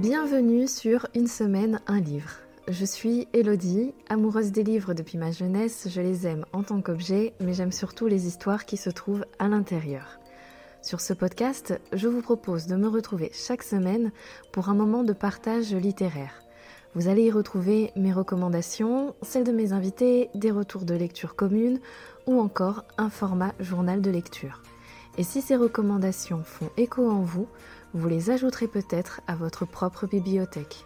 Bienvenue 0.00 0.68
sur 0.68 1.08
Une 1.16 1.26
semaine, 1.26 1.80
un 1.88 1.98
livre. 1.98 2.30
Je 2.68 2.84
suis 2.84 3.26
Elodie, 3.32 3.92
amoureuse 4.08 4.52
des 4.52 4.62
livres 4.62 4.94
depuis 4.94 5.18
ma 5.18 5.32
jeunesse, 5.32 5.88
je 5.90 6.00
les 6.00 6.24
aime 6.24 6.46
en 6.52 6.62
tant 6.62 6.80
qu'objet, 6.80 7.34
mais 7.40 7.52
j'aime 7.52 7.72
surtout 7.72 8.06
les 8.06 8.28
histoires 8.28 8.64
qui 8.64 8.76
se 8.76 8.90
trouvent 8.90 9.24
à 9.40 9.48
l'intérieur. 9.48 10.20
Sur 10.82 11.00
ce 11.00 11.14
podcast, 11.14 11.80
je 11.92 12.06
vous 12.06 12.22
propose 12.22 12.68
de 12.68 12.76
me 12.76 12.86
retrouver 12.86 13.32
chaque 13.34 13.64
semaine 13.64 14.12
pour 14.52 14.68
un 14.68 14.74
moment 14.74 15.02
de 15.02 15.12
partage 15.12 15.74
littéraire. 15.74 16.44
Vous 16.94 17.08
allez 17.08 17.24
y 17.24 17.32
retrouver 17.32 17.90
mes 17.96 18.12
recommandations, 18.12 19.16
celles 19.22 19.42
de 19.42 19.50
mes 19.50 19.72
invités, 19.72 20.30
des 20.32 20.52
retours 20.52 20.84
de 20.84 20.94
lecture 20.94 21.34
communes 21.34 21.80
ou 22.28 22.38
encore 22.38 22.84
un 22.98 23.10
format 23.10 23.52
journal 23.58 24.00
de 24.00 24.12
lecture. 24.12 24.62
Et 25.18 25.24
si 25.24 25.42
ces 25.42 25.56
recommandations 25.56 26.44
font 26.44 26.70
écho 26.76 27.10
en 27.10 27.22
vous, 27.22 27.48
vous 27.94 28.08
les 28.08 28.30
ajouterez 28.30 28.68
peut-être 28.68 29.20
à 29.26 29.34
votre 29.34 29.66
propre 29.66 30.06
bibliothèque. 30.06 30.84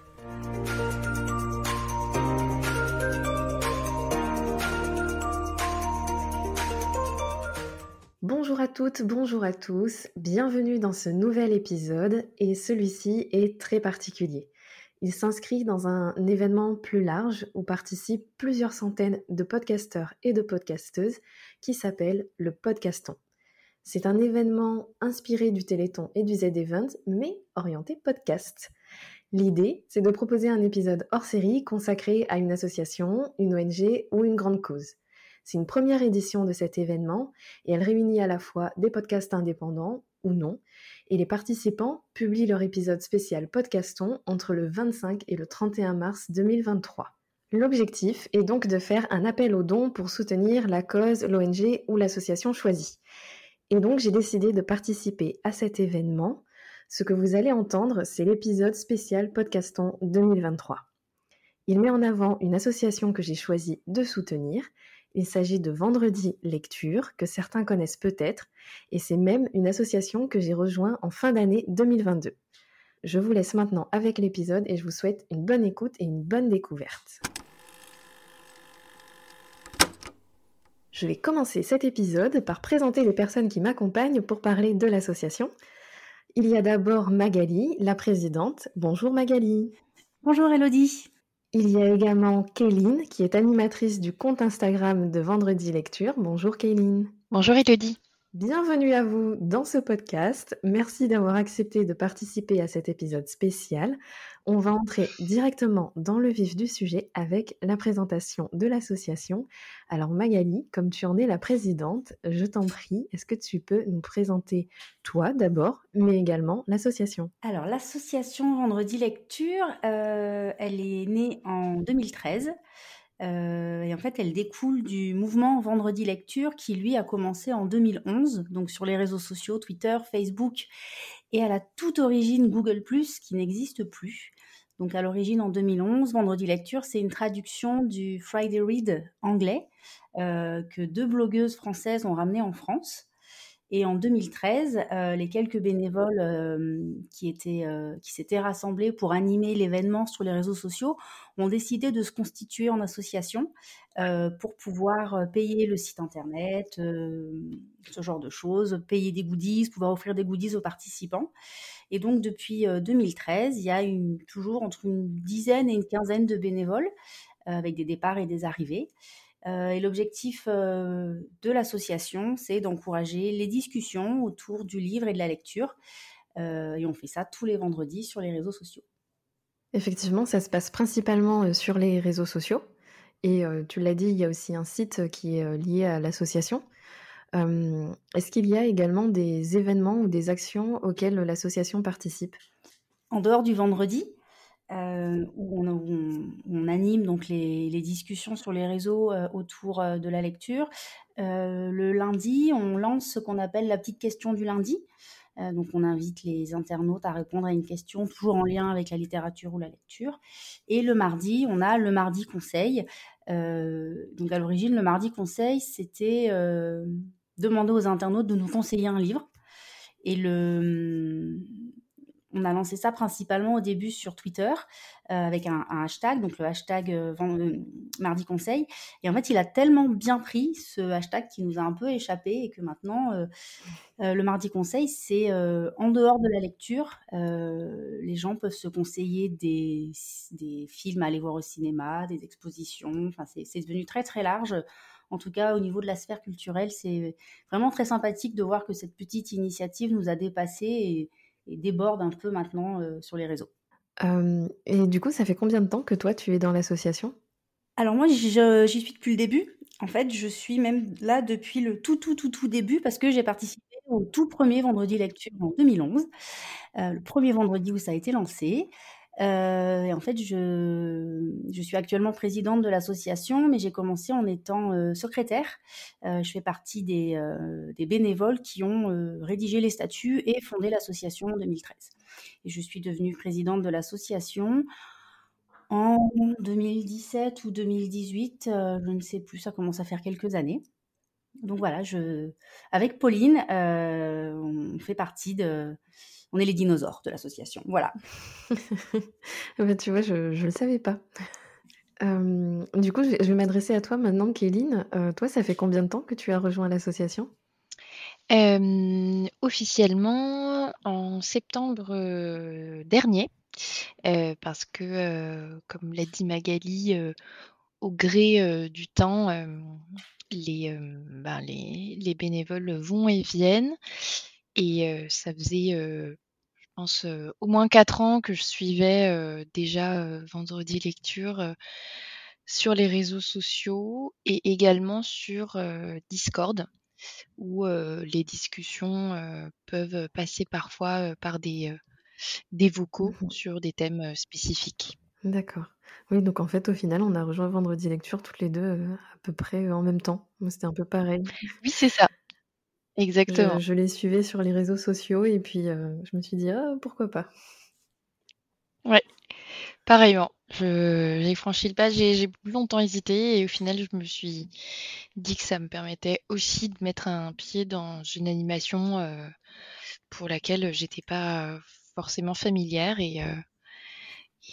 Bonjour 8.22 8.60
à 8.60 8.68
toutes, 8.68 9.02
bonjour 9.02 9.42
à 9.42 9.52
tous, 9.52 10.08
bienvenue 10.16 10.78
dans 10.78 10.92
ce 10.92 11.08
nouvel 11.08 11.52
épisode 11.52 12.24
et 12.38 12.54
celui-ci 12.54 13.28
est 13.32 13.60
très 13.60 13.80
particulier. 13.80 14.48
Il 15.00 15.12
s'inscrit 15.12 15.64
dans 15.64 15.88
un 15.88 16.14
événement 16.28 16.76
plus 16.76 17.02
large 17.02 17.46
où 17.54 17.64
participent 17.64 18.28
plusieurs 18.38 18.72
centaines 18.72 19.20
de 19.28 19.42
podcasteurs 19.42 20.14
et 20.22 20.32
de 20.32 20.42
podcasteuses 20.42 21.18
qui 21.60 21.74
s'appelle 21.74 22.28
le 22.36 22.52
Podcaston. 22.52 23.16
C'est 23.84 24.06
un 24.06 24.20
événement 24.20 24.88
inspiré 25.00 25.50
du 25.50 25.64
Téléthon 25.64 26.10
et 26.14 26.22
du 26.22 26.34
Z-Event, 26.34 26.86
mais 27.06 27.42
orienté 27.56 28.00
podcast. 28.04 28.70
L'idée, 29.32 29.84
c'est 29.88 30.02
de 30.02 30.10
proposer 30.10 30.48
un 30.48 30.62
épisode 30.62 31.08
hors 31.10 31.24
série 31.24 31.64
consacré 31.64 32.24
à 32.28 32.38
une 32.38 32.52
association, 32.52 33.32
une 33.40 33.54
ONG 33.56 34.04
ou 34.12 34.24
une 34.24 34.36
grande 34.36 34.62
cause. 34.62 34.94
C'est 35.42 35.58
une 35.58 35.66
première 35.66 36.02
édition 36.02 36.44
de 36.44 36.52
cet 36.52 36.78
événement 36.78 37.32
et 37.64 37.72
elle 37.72 37.82
réunit 37.82 38.20
à 38.20 38.28
la 38.28 38.38
fois 38.38 38.70
des 38.76 38.90
podcasts 38.90 39.34
indépendants 39.34 40.04
ou 40.22 40.32
non, 40.32 40.60
et 41.08 41.16
les 41.16 41.26
participants 41.26 42.04
publient 42.14 42.46
leur 42.46 42.62
épisode 42.62 43.02
spécial 43.02 43.48
Podcaston 43.48 44.20
entre 44.26 44.54
le 44.54 44.68
25 44.68 45.24
et 45.26 45.34
le 45.34 45.46
31 45.46 45.94
mars 45.94 46.30
2023. 46.30 47.08
L'objectif 47.50 48.28
est 48.32 48.44
donc 48.44 48.68
de 48.68 48.78
faire 48.78 49.08
un 49.10 49.24
appel 49.24 49.56
aux 49.56 49.64
dons 49.64 49.90
pour 49.90 50.08
soutenir 50.08 50.68
la 50.68 50.82
cause, 50.82 51.24
l'ONG 51.24 51.82
ou 51.88 51.96
l'association 51.96 52.52
choisie. 52.52 52.98
Et 53.72 53.80
donc 53.80 54.00
j'ai 54.00 54.10
décidé 54.10 54.52
de 54.52 54.60
participer 54.60 55.40
à 55.44 55.50
cet 55.50 55.80
événement. 55.80 56.44
Ce 56.90 57.04
que 57.04 57.14
vous 57.14 57.34
allez 57.34 57.52
entendre, 57.52 58.04
c'est 58.04 58.26
l'épisode 58.26 58.74
spécial 58.74 59.32
Podcaston 59.32 59.96
2023. 60.02 60.76
Il 61.68 61.80
met 61.80 61.88
en 61.88 62.02
avant 62.02 62.36
une 62.42 62.54
association 62.54 63.14
que 63.14 63.22
j'ai 63.22 63.34
choisi 63.34 63.80
de 63.86 64.02
soutenir. 64.02 64.62
Il 65.14 65.24
s'agit 65.24 65.58
de 65.58 65.70
Vendredi 65.70 66.36
Lecture, 66.42 67.16
que 67.16 67.24
certains 67.24 67.64
connaissent 67.64 67.96
peut-être, 67.96 68.50
et 68.90 68.98
c'est 68.98 69.16
même 69.16 69.48
une 69.54 69.66
association 69.66 70.28
que 70.28 70.38
j'ai 70.38 70.52
rejoint 70.52 70.98
en 71.00 71.08
fin 71.08 71.32
d'année 71.32 71.64
2022. 71.68 72.36
Je 73.04 73.18
vous 73.18 73.32
laisse 73.32 73.54
maintenant 73.54 73.88
avec 73.90 74.18
l'épisode 74.18 74.64
et 74.66 74.76
je 74.76 74.84
vous 74.84 74.90
souhaite 74.90 75.24
une 75.30 75.46
bonne 75.46 75.64
écoute 75.64 75.94
et 75.98 76.04
une 76.04 76.22
bonne 76.22 76.50
découverte. 76.50 77.22
Je 80.92 81.06
vais 81.06 81.16
commencer 81.16 81.62
cet 81.62 81.84
épisode 81.84 82.44
par 82.44 82.60
présenter 82.60 83.02
les 83.02 83.14
personnes 83.14 83.48
qui 83.48 83.60
m'accompagnent 83.60 84.20
pour 84.20 84.42
parler 84.42 84.74
de 84.74 84.86
l'association. 84.86 85.50
Il 86.36 86.46
y 86.46 86.56
a 86.56 86.60
d'abord 86.60 87.10
Magali, 87.10 87.74
la 87.80 87.94
présidente. 87.94 88.68
Bonjour 88.76 89.10
Magali. 89.10 89.72
Bonjour 90.22 90.50
Elodie. 90.52 91.06
Il 91.54 91.70
y 91.70 91.82
a 91.82 91.94
également 91.94 92.42
Kéline, 92.42 93.08
qui 93.08 93.22
est 93.22 93.34
animatrice 93.34 94.00
du 94.00 94.12
compte 94.12 94.42
Instagram 94.42 95.10
de 95.10 95.20
Vendredi 95.20 95.72
Lecture. 95.72 96.12
Bonjour 96.18 96.58
Kéline. 96.58 97.10
Bonjour 97.30 97.54
Elodie. 97.54 97.96
Bienvenue 98.34 98.94
à 98.94 99.04
vous 99.04 99.36
dans 99.38 99.66
ce 99.66 99.76
podcast. 99.76 100.58
Merci 100.64 101.06
d'avoir 101.06 101.34
accepté 101.34 101.84
de 101.84 101.92
participer 101.92 102.62
à 102.62 102.66
cet 102.66 102.88
épisode 102.88 103.28
spécial. 103.28 103.98
On 104.46 104.56
va 104.56 104.72
entrer 104.72 105.10
directement 105.18 105.92
dans 105.96 106.18
le 106.18 106.30
vif 106.30 106.56
du 106.56 106.66
sujet 106.66 107.10
avec 107.12 107.58
la 107.60 107.76
présentation 107.76 108.48
de 108.54 108.66
l'association. 108.66 109.48
Alors 109.90 110.08
Magali, 110.08 110.66
comme 110.72 110.88
tu 110.88 111.04
en 111.04 111.18
es 111.18 111.26
la 111.26 111.36
présidente, 111.36 112.14
je 112.24 112.46
t'en 112.46 112.64
prie, 112.64 113.06
est-ce 113.12 113.26
que 113.26 113.34
tu 113.34 113.60
peux 113.60 113.84
nous 113.86 114.00
présenter 114.00 114.70
toi 115.02 115.34
d'abord, 115.34 115.82
mais 115.92 116.16
également 116.16 116.64
l'association? 116.68 117.30
Alors 117.42 117.66
l'association 117.66 118.56
Vendredi 118.56 118.96
Lecture, 118.96 119.66
euh, 119.84 120.54
elle 120.58 120.80
est 120.80 121.04
née 121.04 121.42
en 121.44 121.74
2013. 121.82 122.50
Euh, 123.22 123.82
et 123.82 123.94
en 123.94 123.98
fait, 123.98 124.18
elle 124.18 124.32
découle 124.32 124.82
du 124.82 125.14
mouvement 125.14 125.60
Vendredi 125.60 126.04
Lecture 126.04 126.56
qui, 126.56 126.74
lui, 126.74 126.96
a 126.96 127.04
commencé 127.04 127.52
en 127.52 127.66
2011, 127.66 128.46
donc 128.50 128.70
sur 128.70 128.84
les 128.84 128.96
réseaux 128.96 129.18
sociaux, 129.18 129.58
Twitter, 129.58 129.96
Facebook, 130.10 130.66
et 131.32 131.42
à 131.42 131.48
la 131.48 131.60
toute 131.60 131.98
origine 131.98 132.48
Google⁇ 132.48 132.82
qui 133.20 133.34
n'existe 133.34 133.84
plus. 133.84 134.32
Donc 134.78 134.94
à 134.94 135.02
l'origine, 135.02 135.40
en 135.40 135.48
2011, 135.48 136.12
Vendredi 136.12 136.46
Lecture, 136.46 136.84
c'est 136.84 136.98
une 136.98 137.10
traduction 137.10 137.84
du 137.84 138.20
Friday 138.20 138.60
Read 138.60 139.08
anglais 139.22 139.68
euh, 140.18 140.62
que 140.74 140.82
deux 140.82 141.06
blogueuses 141.06 141.54
françaises 141.54 142.04
ont 142.04 142.14
ramené 142.14 142.42
en 142.42 142.52
France. 142.52 143.11
Et 143.74 143.86
en 143.86 143.94
2013, 143.94 144.80
euh, 144.92 145.16
les 145.16 145.30
quelques 145.30 145.58
bénévoles 145.58 146.20
euh, 146.20 146.84
qui, 147.10 147.30
étaient, 147.30 147.64
euh, 147.64 147.96
s'étaient 148.02 148.38
rassemblés 148.38 148.92
pour 148.92 149.14
animer 149.14 149.54
l'événement 149.54 150.04
sur 150.04 150.24
les 150.24 150.30
réseaux 150.30 150.54
sociaux 150.54 150.98
ont 151.38 151.48
décidé 151.48 151.90
de 151.90 152.02
se 152.02 152.12
constituer 152.12 152.68
en 152.68 152.80
association 152.80 153.50
pour 154.40 154.56
pouvoir 154.56 155.30
payer 155.32 155.66
le 155.66 155.76
site 155.76 156.00
internet, 156.00 156.76
ce 156.76 158.00
genre 158.00 158.20
de 158.20 158.30
choses, 158.30 158.82
payer 158.88 159.12
des 159.12 159.22
goodies, 159.22 159.68
pouvoir 159.68 159.92
offrir 159.92 160.14
des 160.14 160.24
goodies 160.24 160.56
aux 160.56 160.62
participants. 160.62 161.30
Et 161.90 161.98
donc 161.98 162.22
depuis 162.22 162.64
2013, 162.64 163.58
il 163.58 163.64
y 163.64 163.70
a 163.70 163.82
toujours 164.26 164.62
entre 164.62 164.86
une 164.86 165.08
dizaine 165.20 165.68
et 165.68 165.74
une 165.74 165.84
quinzaine 165.84 166.24
de 166.24 166.36
bénévoles 166.36 166.88
avec 167.44 167.74
des 167.74 167.84
départs 167.84 168.16
et 168.16 168.24
des 168.24 168.46
arrivées. 168.46 168.88
Euh, 169.46 169.70
et 169.70 169.80
l'objectif 169.80 170.44
euh, 170.46 171.20
de 171.42 171.50
l'association, 171.50 172.36
c'est 172.36 172.60
d'encourager 172.60 173.32
les 173.32 173.46
discussions 173.46 174.22
autour 174.22 174.64
du 174.64 174.78
livre 174.78 175.08
et 175.08 175.12
de 175.12 175.18
la 175.18 175.28
lecture. 175.28 175.74
Euh, 176.38 176.74
et 176.76 176.86
on 176.86 176.94
fait 176.94 177.08
ça 177.08 177.24
tous 177.24 177.44
les 177.44 177.56
vendredis 177.56 178.04
sur 178.04 178.20
les 178.20 178.30
réseaux 178.30 178.52
sociaux. 178.52 178.84
Effectivement, 179.72 180.26
ça 180.26 180.40
se 180.40 180.48
passe 180.48 180.70
principalement 180.70 181.52
sur 181.54 181.78
les 181.78 181.98
réseaux 181.98 182.26
sociaux. 182.26 182.62
Et 183.24 183.44
tu 183.68 183.78
l'as 183.78 183.94
dit, 183.94 184.06
il 184.06 184.16
y 184.16 184.24
a 184.24 184.28
aussi 184.28 184.56
un 184.56 184.64
site 184.64 185.08
qui 185.10 185.36
est 185.36 185.56
lié 185.56 185.84
à 185.84 186.00
l'association. 186.00 186.62
Est-ce 187.32 188.30
qu'il 188.32 188.46
y 188.48 188.56
a 188.56 188.64
également 188.64 189.06
des 189.06 189.56
événements 189.56 190.00
ou 190.00 190.08
des 190.08 190.28
actions 190.28 190.82
auxquelles 190.82 191.14
l'association 191.14 191.82
participe? 191.82 192.34
En 193.10 193.20
dehors 193.20 193.44
du 193.44 193.54
vendredi, 193.54 194.04
euh, 194.72 195.26
où, 195.36 195.66
on, 195.66 196.68
anime 196.68 197.04
donc 197.04 197.28
les, 197.28 197.80
discussions 197.82 198.36
sur 198.36 198.52
les 198.52 198.66
réseaux 198.66 199.12
euh, 199.12 199.28
autour 199.34 199.80
euh, 199.80 199.98
de 199.98 200.08
la 200.08 200.22
lecture. 200.22 200.68
le 201.18 201.92
lundi, 201.92 202.52
on 202.54 202.78
lance 202.78 203.12
ce 203.12 203.18
qu'on 203.18 203.38
appelle 203.38 203.68
la 203.68 203.76
petite 203.76 203.98
question 203.98 204.32
du 204.32 204.44
lundi. 204.44 204.78
donc 205.36 205.66
on 205.74 205.84
invite 205.84 206.22
les 206.24 206.54
internautes 206.54 207.04
à 207.04 207.12
répondre 207.12 207.46
à 207.46 207.52
une 207.52 207.64
question 207.64 208.06
toujours 208.06 208.36
en 208.36 208.44
lien 208.44 208.70
avec 208.70 208.90
la 208.90 208.96
littérature 208.96 209.52
ou 209.52 209.58
la 209.58 209.68
lecture. 209.68 210.18
Et 210.68 210.80
le 210.80 210.94
mardi, 210.94 211.46
on 211.48 211.60
a 211.60 211.76
le 211.76 211.90
mardi 211.90 212.24
conseil. 212.24 212.86
donc 213.28 214.32
à 214.32 214.38
l'origine, 214.38 214.74
le 214.74 214.82
mardi 214.82 215.10
conseil, 215.10 215.60
c'était 215.60 216.30
demander 217.36 217.72
aux 217.72 217.86
internautes 217.86 218.26
de 218.26 218.36
nous 218.36 218.48
conseiller 218.48 218.88
un 218.88 218.98
livre. 218.98 219.28
Et 220.04 220.16
le, 220.16 221.40
on 222.32 222.44
a 222.44 222.52
lancé 222.52 222.76
ça 222.76 222.92
principalement 222.92 223.54
au 223.54 223.60
début 223.60 223.90
sur 223.90 224.16
Twitter 224.16 224.52
euh, 225.10 225.14
avec 225.14 225.46
un, 225.46 225.66
hashtag, 225.68 226.20
donc 226.20 226.38
le 226.38 226.46
hashtag 226.46 226.90
euh, 226.90 227.14
euh, 227.20 227.56
Mardi 227.98 228.24
Conseil. 228.24 228.66
Et 229.02 229.10
en 229.10 229.12
fait, 229.12 229.30
il 229.30 229.36
a 229.36 229.44
tellement 229.44 229.88
bien 229.88 230.18
pris 230.18 230.54
ce 230.54 230.80
hashtag 230.80 231.28
qui 231.28 231.42
nous 231.42 231.58
a 231.58 231.62
un 231.62 231.72
peu 231.72 231.90
échappé 231.90 232.44
et 232.44 232.50
que 232.50 232.60
maintenant, 232.60 233.10
le 233.98 234.22
Mardi 234.22 234.48
Conseil, 234.48 234.88
c'est 234.88 235.32
en 235.32 235.90
dehors 235.90 236.18
de 236.18 236.28
la 236.32 236.40
lecture. 236.40 236.98
les 237.12 238.16
gens 238.16 238.36
peuvent 238.36 238.52
se 238.52 238.68
conseiller 238.68 239.28
des, 239.28 239.92
films 240.68 241.02
à 241.02 241.06
aller 241.06 241.20
voir 241.20 241.34
au 241.34 241.40
cinéma, 241.40 242.06
des 242.06 242.24
expositions. 242.24 242.92
Enfin, 243.08 243.24
c'est 243.26 243.60
devenu 243.60 243.84
très 243.84 244.02
très 244.02 244.22
large. 244.22 244.54
En 245.10 245.18
tout 245.18 245.30
cas, 245.30 245.54
au 245.54 245.60
niveau 245.60 245.82
de 245.82 245.86
la 245.86 245.96
sphère 245.96 246.22
culturelle, 246.22 246.70
c'est 246.70 247.16
vraiment 247.50 247.70
très 247.70 247.84
sympathique 247.84 248.34
de 248.34 248.42
voir 248.42 248.64
que 248.64 248.72
cette 248.72 248.96
petite 248.96 249.32
initiative 249.32 249.92
nous 249.92 250.08
a 250.08 250.14
dépassé 250.14 250.64
et, 250.66 251.10
et 251.46 251.56
déborde 251.56 252.02
un 252.02 252.10
peu 252.10 252.30
maintenant 252.30 252.80
euh, 252.80 253.00
sur 253.00 253.16
les 253.16 253.26
réseaux. 253.26 253.50
Euh, 254.04 254.48
et 254.66 254.86
du 254.86 255.00
coup, 255.00 255.10
ça 255.10 255.24
fait 255.24 255.34
combien 255.34 255.60
de 255.60 255.68
temps 255.68 255.82
que 255.82 255.94
toi, 255.94 256.14
tu 256.14 256.34
es 256.34 256.38
dans 256.38 256.52
l'association? 256.52 257.14
Alors 257.76 257.94
moi, 257.94 258.06
j'y 258.06 258.30
suis 258.30 258.92
depuis 258.92 259.12
le 259.12 259.16
début. 259.16 259.58
En 259.80 259.86
fait, 259.86 260.10
je 260.10 260.28
suis 260.28 260.58
même 260.58 260.94
là 261.00 261.22
depuis 261.22 261.60
le 261.60 261.80
tout, 261.80 261.96
tout, 261.96 262.14
tout, 262.14 262.30
tout 262.30 262.48
début 262.48 262.80
parce 262.80 262.98
que 262.98 263.10
j'ai 263.10 263.22
participé 263.22 263.62
au 263.86 264.00
tout 264.00 264.28
premier 264.28 264.62
vendredi 264.62 264.96
lecture 264.96 265.32
en 265.40 265.52
2011, 265.58 266.06
euh, 266.78 266.90
le 266.90 267.02
premier 267.02 267.32
vendredi 267.32 267.72
où 267.72 267.78
ça 267.78 267.90
a 267.90 267.94
été 267.94 268.12
lancé. 268.12 268.70
Euh, 269.20 269.92
en 269.92 270.00
fait, 270.00 270.16
je, 270.16 271.32
je, 271.50 271.62
suis 271.62 271.76
actuellement 271.76 272.12
présidente 272.12 272.62
de 272.62 272.68
l'association, 272.68 273.46
mais 273.46 273.58
j'ai 273.58 273.70
commencé 273.70 274.12
en 274.12 274.24
étant 274.26 274.72
euh, 274.72 274.94
secrétaire. 274.94 275.58
Euh, 276.04 276.22
je 276.22 276.30
fais 276.32 276.40
partie 276.40 276.82
des, 276.82 277.20
des 277.76 277.86
bénévoles 277.86 278.40
qui 278.40 278.62
ont 278.64 278.88
rédigé 279.20 279.60
les 279.60 279.70
statuts 279.70 280.22
et 280.26 280.40
fondé 280.40 280.70
l'association 280.70 281.28
en 281.28 281.36
2013. 281.36 281.74
Et 282.44 282.48
je 282.48 282.60
suis 282.60 282.80
devenue 282.80 283.14
présidente 283.14 283.62
de 283.62 283.68
l'association 283.68 284.64
en 285.68 286.10
2017 286.40 287.44
ou 287.44 287.50
2018, 287.50 288.42
je 288.44 288.90
ne 288.90 289.00
sais 289.00 289.20
plus, 289.20 289.38
ça 289.38 289.52
commence 289.52 289.80
à 289.80 289.84
faire 289.84 290.02
quelques 290.02 290.34
années. 290.34 290.62
Donc 291.42 291.58
voilà, 291.58 291.82
je, 291.82 292.30
avec 292.72 292.98
Pauline, 292.98 293.42
on 293.48 294.78
fait 294.78 294.94
partie 294.94 295.34
de, 295.34 295.74
on 296.32 296.38
est 296.38 296.44
les 296.44 296.54
dinosaures 296.54 297.02
de 297.04 297.10
l'association. 297.10 297.62
Voilà. 297.66 297.92
bah, 299.58 299.74
tu 299.78 299.90
vois, 299.90 300.00
je 300.00 300.14
ne 300.14 300.44
le 300.44 300.50
savais 300.50 300.78
pas. 300.78 300.98
Euh, 302.02 302.64
du 302.74 302.92
coup, 302.92 303.04
je 303.04 303.10
vais, 303.10 303.34
m'adresser 303.34 303.74
à 303.74 303.80
toi 303.80 303.96
maintenant, 303.96 304.32
Kéline. 304.32 304.86
Euh, 304.94 305.12
toi, 305.12 305.28
ça 305.28 305.42
fait 305.42 305.54
combien 305.54 305.82
de 305.82 305.88
temps 305.88 306.00
que 306.00 306.14
tu 306.14 306.32
as 306.32 306.38
rejoint 306.38 306.68
l'association? 306.68 307.28
Euh, 308.32 309.26
Officiellement, 309.40 310.72
en 310.84 311.20
septembre 311.20 312.82
dernier, 312.84 313.30
parce 314.40 314.64
que, 314.64 315.60
comme 315.68 315.92
l'a 315.92 316.04
dit 316.04 316.24
Magali, 316.24 316.96
au 317.80 317.90
gré 317.90 318.68
du 318.68 318.88
temps, 318.88 319.28
les, 320.30 320.76
ben, 321.22 321.40
les, 321.40 321.98
les, 322.00 322.14
bénévoles 322.14 322.72
vont 322.72 323.08
et 323.08 323.22
viennent. 323.22 323.76
Et 324.56 325.06
ça 325.08 325.32
faisait, 325.34 326.16
je 326.72 326.82
pense, 326.82 327.06
au 327.40 327.46
moins 327.46 327.68
quatre 327.68 328.00
ans 328.00 328.22
que 328.22 328.32
je 328.32 328.42
suivais 328.42 329.44
déjà 329.52 330.18
Vendredi 330.32 330.78
Lecture 330.78 331.54
sur 332.46 332.74
les 332.74 332.86
réseaux 332.86 333.20
sociaux 333.20 334.14
et 334.24 334.50
également 334.50 335.02
sur 335.02 335.62
Discord, 336.08 336.66
où 337.36 337.66
les 337.66 338.24
discussions 338.24 339.50
peuvent 339.66 340.08
passer 340.14 340.46
parfois 340.50 341.14
par 341.20 341.38
des, 341.38 341.76
des 342.52 342.70
vocaux 342.70 343.14
mmh 343.20 343.30
sur 343.30 343.60
des 343.60 343.72
thèmes 343.72 344.14
spécifiques. 344.14 344.98
D'accord. 345.24 345.66
Oui, 346.10 346.22
donc 346.22 346.40
en 346.40 346.48
fait, 346.48 346.68
au 346.68 346.74
final, 346.74 347.02
on 347.02 347.14
a 347.14 347.22
rejoint 347.22 347.48
Vendredi 347.48 347.88
Lecture 347.88 348.22
toutes 348.22 348.40
les 348.40 348.48
deux 348.48 348.86
à 349.14 349.18
peu 349.22 349.32
près 349.32 349.70
en 349.70 349.82
même 349.82 350.00
temps. 350.00 350.28
c'était 350.48 350.66
un 350.66 350.72
peu 350.72 350.84
pareil. 350.84 351.22
Oui, 351.62 351.70
c'est 351.70 351.88
ça. 351.90 352.08
Exactement. 352.96 353.58
Je, 353.58 353.72
les 353.72 353.88
suivais 353.88 354.22
sur 354.22 354.42
les 354.42 354.52
réseaux 354.52 354.76
sociaux 354.76 355.24
et 355.24 355.40
puis 355.40 355.68
euh, 355.68 355.96
je 356.04 356.16
me 356.16 356.22
suis 356.22 356.36
dit 356.36 356.50
ah 356.50 356.74
pourquoi 356.80 357.10
pas. 357.10 357.28
Ouais, 358.84 359.02
pareillement. 359.84 360.30
J'ai 360.50 361.34
franchi 361.34 361.68
le 361.68 361.74
pas, 361.74 361.88
j'ai 361.88 362.28
longtemps 362.44 362.80
hésité 362.80 363.38
et 363.38 363.44
au 363.46 363.48
final 363.48 363.78
je 363.78 363.96
me 363.96 364.04
suis 364.04 364.50
dit 365.16 365.36
que 365.36 365.44
ça 365.44 365.58
me 365.58 365.68
permettait 365.68 366.20
aussi 366.28 366.68
de 366.68 366.76
mettre 366.82 367.08
un 367.08 367.32
pied 367.32 367.64
dans 367.64 368.02
une 368.02 368.28
animation 368.28 368.98
euh, 368.98 369.26
pour 370.10 370.28
laquelle 370.28 370.74
j'étais 370.74 371.00
pas 371.00 371.58
forcément 371.94 372.34
familière 372.34 373.00
et, 373.00 373.22
euh, 373.22 373.34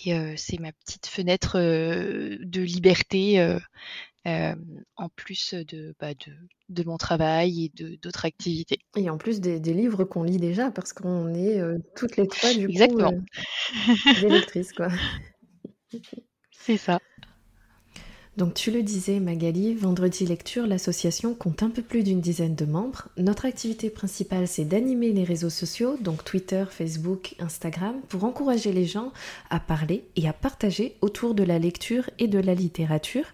et 0.05 0.37
c'est 0.37 0.59
ma 0.59 0.71
petite 0.71 1.07
fenêtre 1.07 1.57
de 1.59 2.61
liberté 2.61 3.59
en 4.25 5.09
plus 5.15 5.53
de, 5.53 5.95
bah, 5.99 6.13
de, 6.13 6.33
de, 6.69 6.83
mon 6.83 6.97
travail 6.97 7.65
et 7.65 7.97
d'autres 7.97 8.25
activités. 8.25 8.79
Et 8.95 9.09
en 9.09 9.17
plus 9.17 9.39
des, 9.39 9.59
des 9.59 9.73
livres 9.73 10.03
qu'on 10.03 10.23
lit 10.23 10.37
déjà, 10.37 10.71
parce 10.71 10.93
qu'on 10.93 11.33
est 11.33 11.61
toutes 11.95 12.17
les 12.17 12.27
trois 12.27 12.53
du 12.53 12.65
Exactement. 12.65 13.11
coup 13.11 14.21
des 14.21 14.29
lectrices. 14.29 14.73
Quoi. 14.73 14.89
C'est 16.51 16.77
ça. 16.77 16.99
Donc 18.39 18.53
tu 18.53 18.71
le 18.71 18.83
disais 18.83 19.19
Magali, 19.19 19.73
Vendredi 19.73 20.25
Lecture, 20.25 20.65
l'association 20.65 21.33
compte 21.33 21.61
un 21.61 21.69
peu 21.69 21.81
plus 21.81 22.03
d'une 22.03 22.21
dizaine 22.21 22.55
de 22.55 22.63
membres. 22.63 23.09
Notre 23.17 23.45
activité 23.45 23.89
principale 23.89 24.47
c'est 24.47 24.63
d'animer 24.63 25.11
les 25.11 25.25
réseaux 25.25 25.49
sociaux, 25.49 25.97
donc 25.99 26.23
Twitter, 26.23 26.63
Facebook, 26.69 27.35
Instagram, 27.39 27.95
pour 28.07 28.23
encourager 28.23 28.71
les 28.71 28.85
gens 28.85 29.11
à 29.49 29.59
parler 29.59 30.05
et 30.15 30.25
à 30.25 30.31
partager 30.31 30.95
autour 31.01 31.33
de 31.33 31.43
la 31.43 31.59
lecture 31.59 32.09
et 32.17 32.29
de 32.29 32.39
la 32.39 32.55
littérature. 32.55 33.25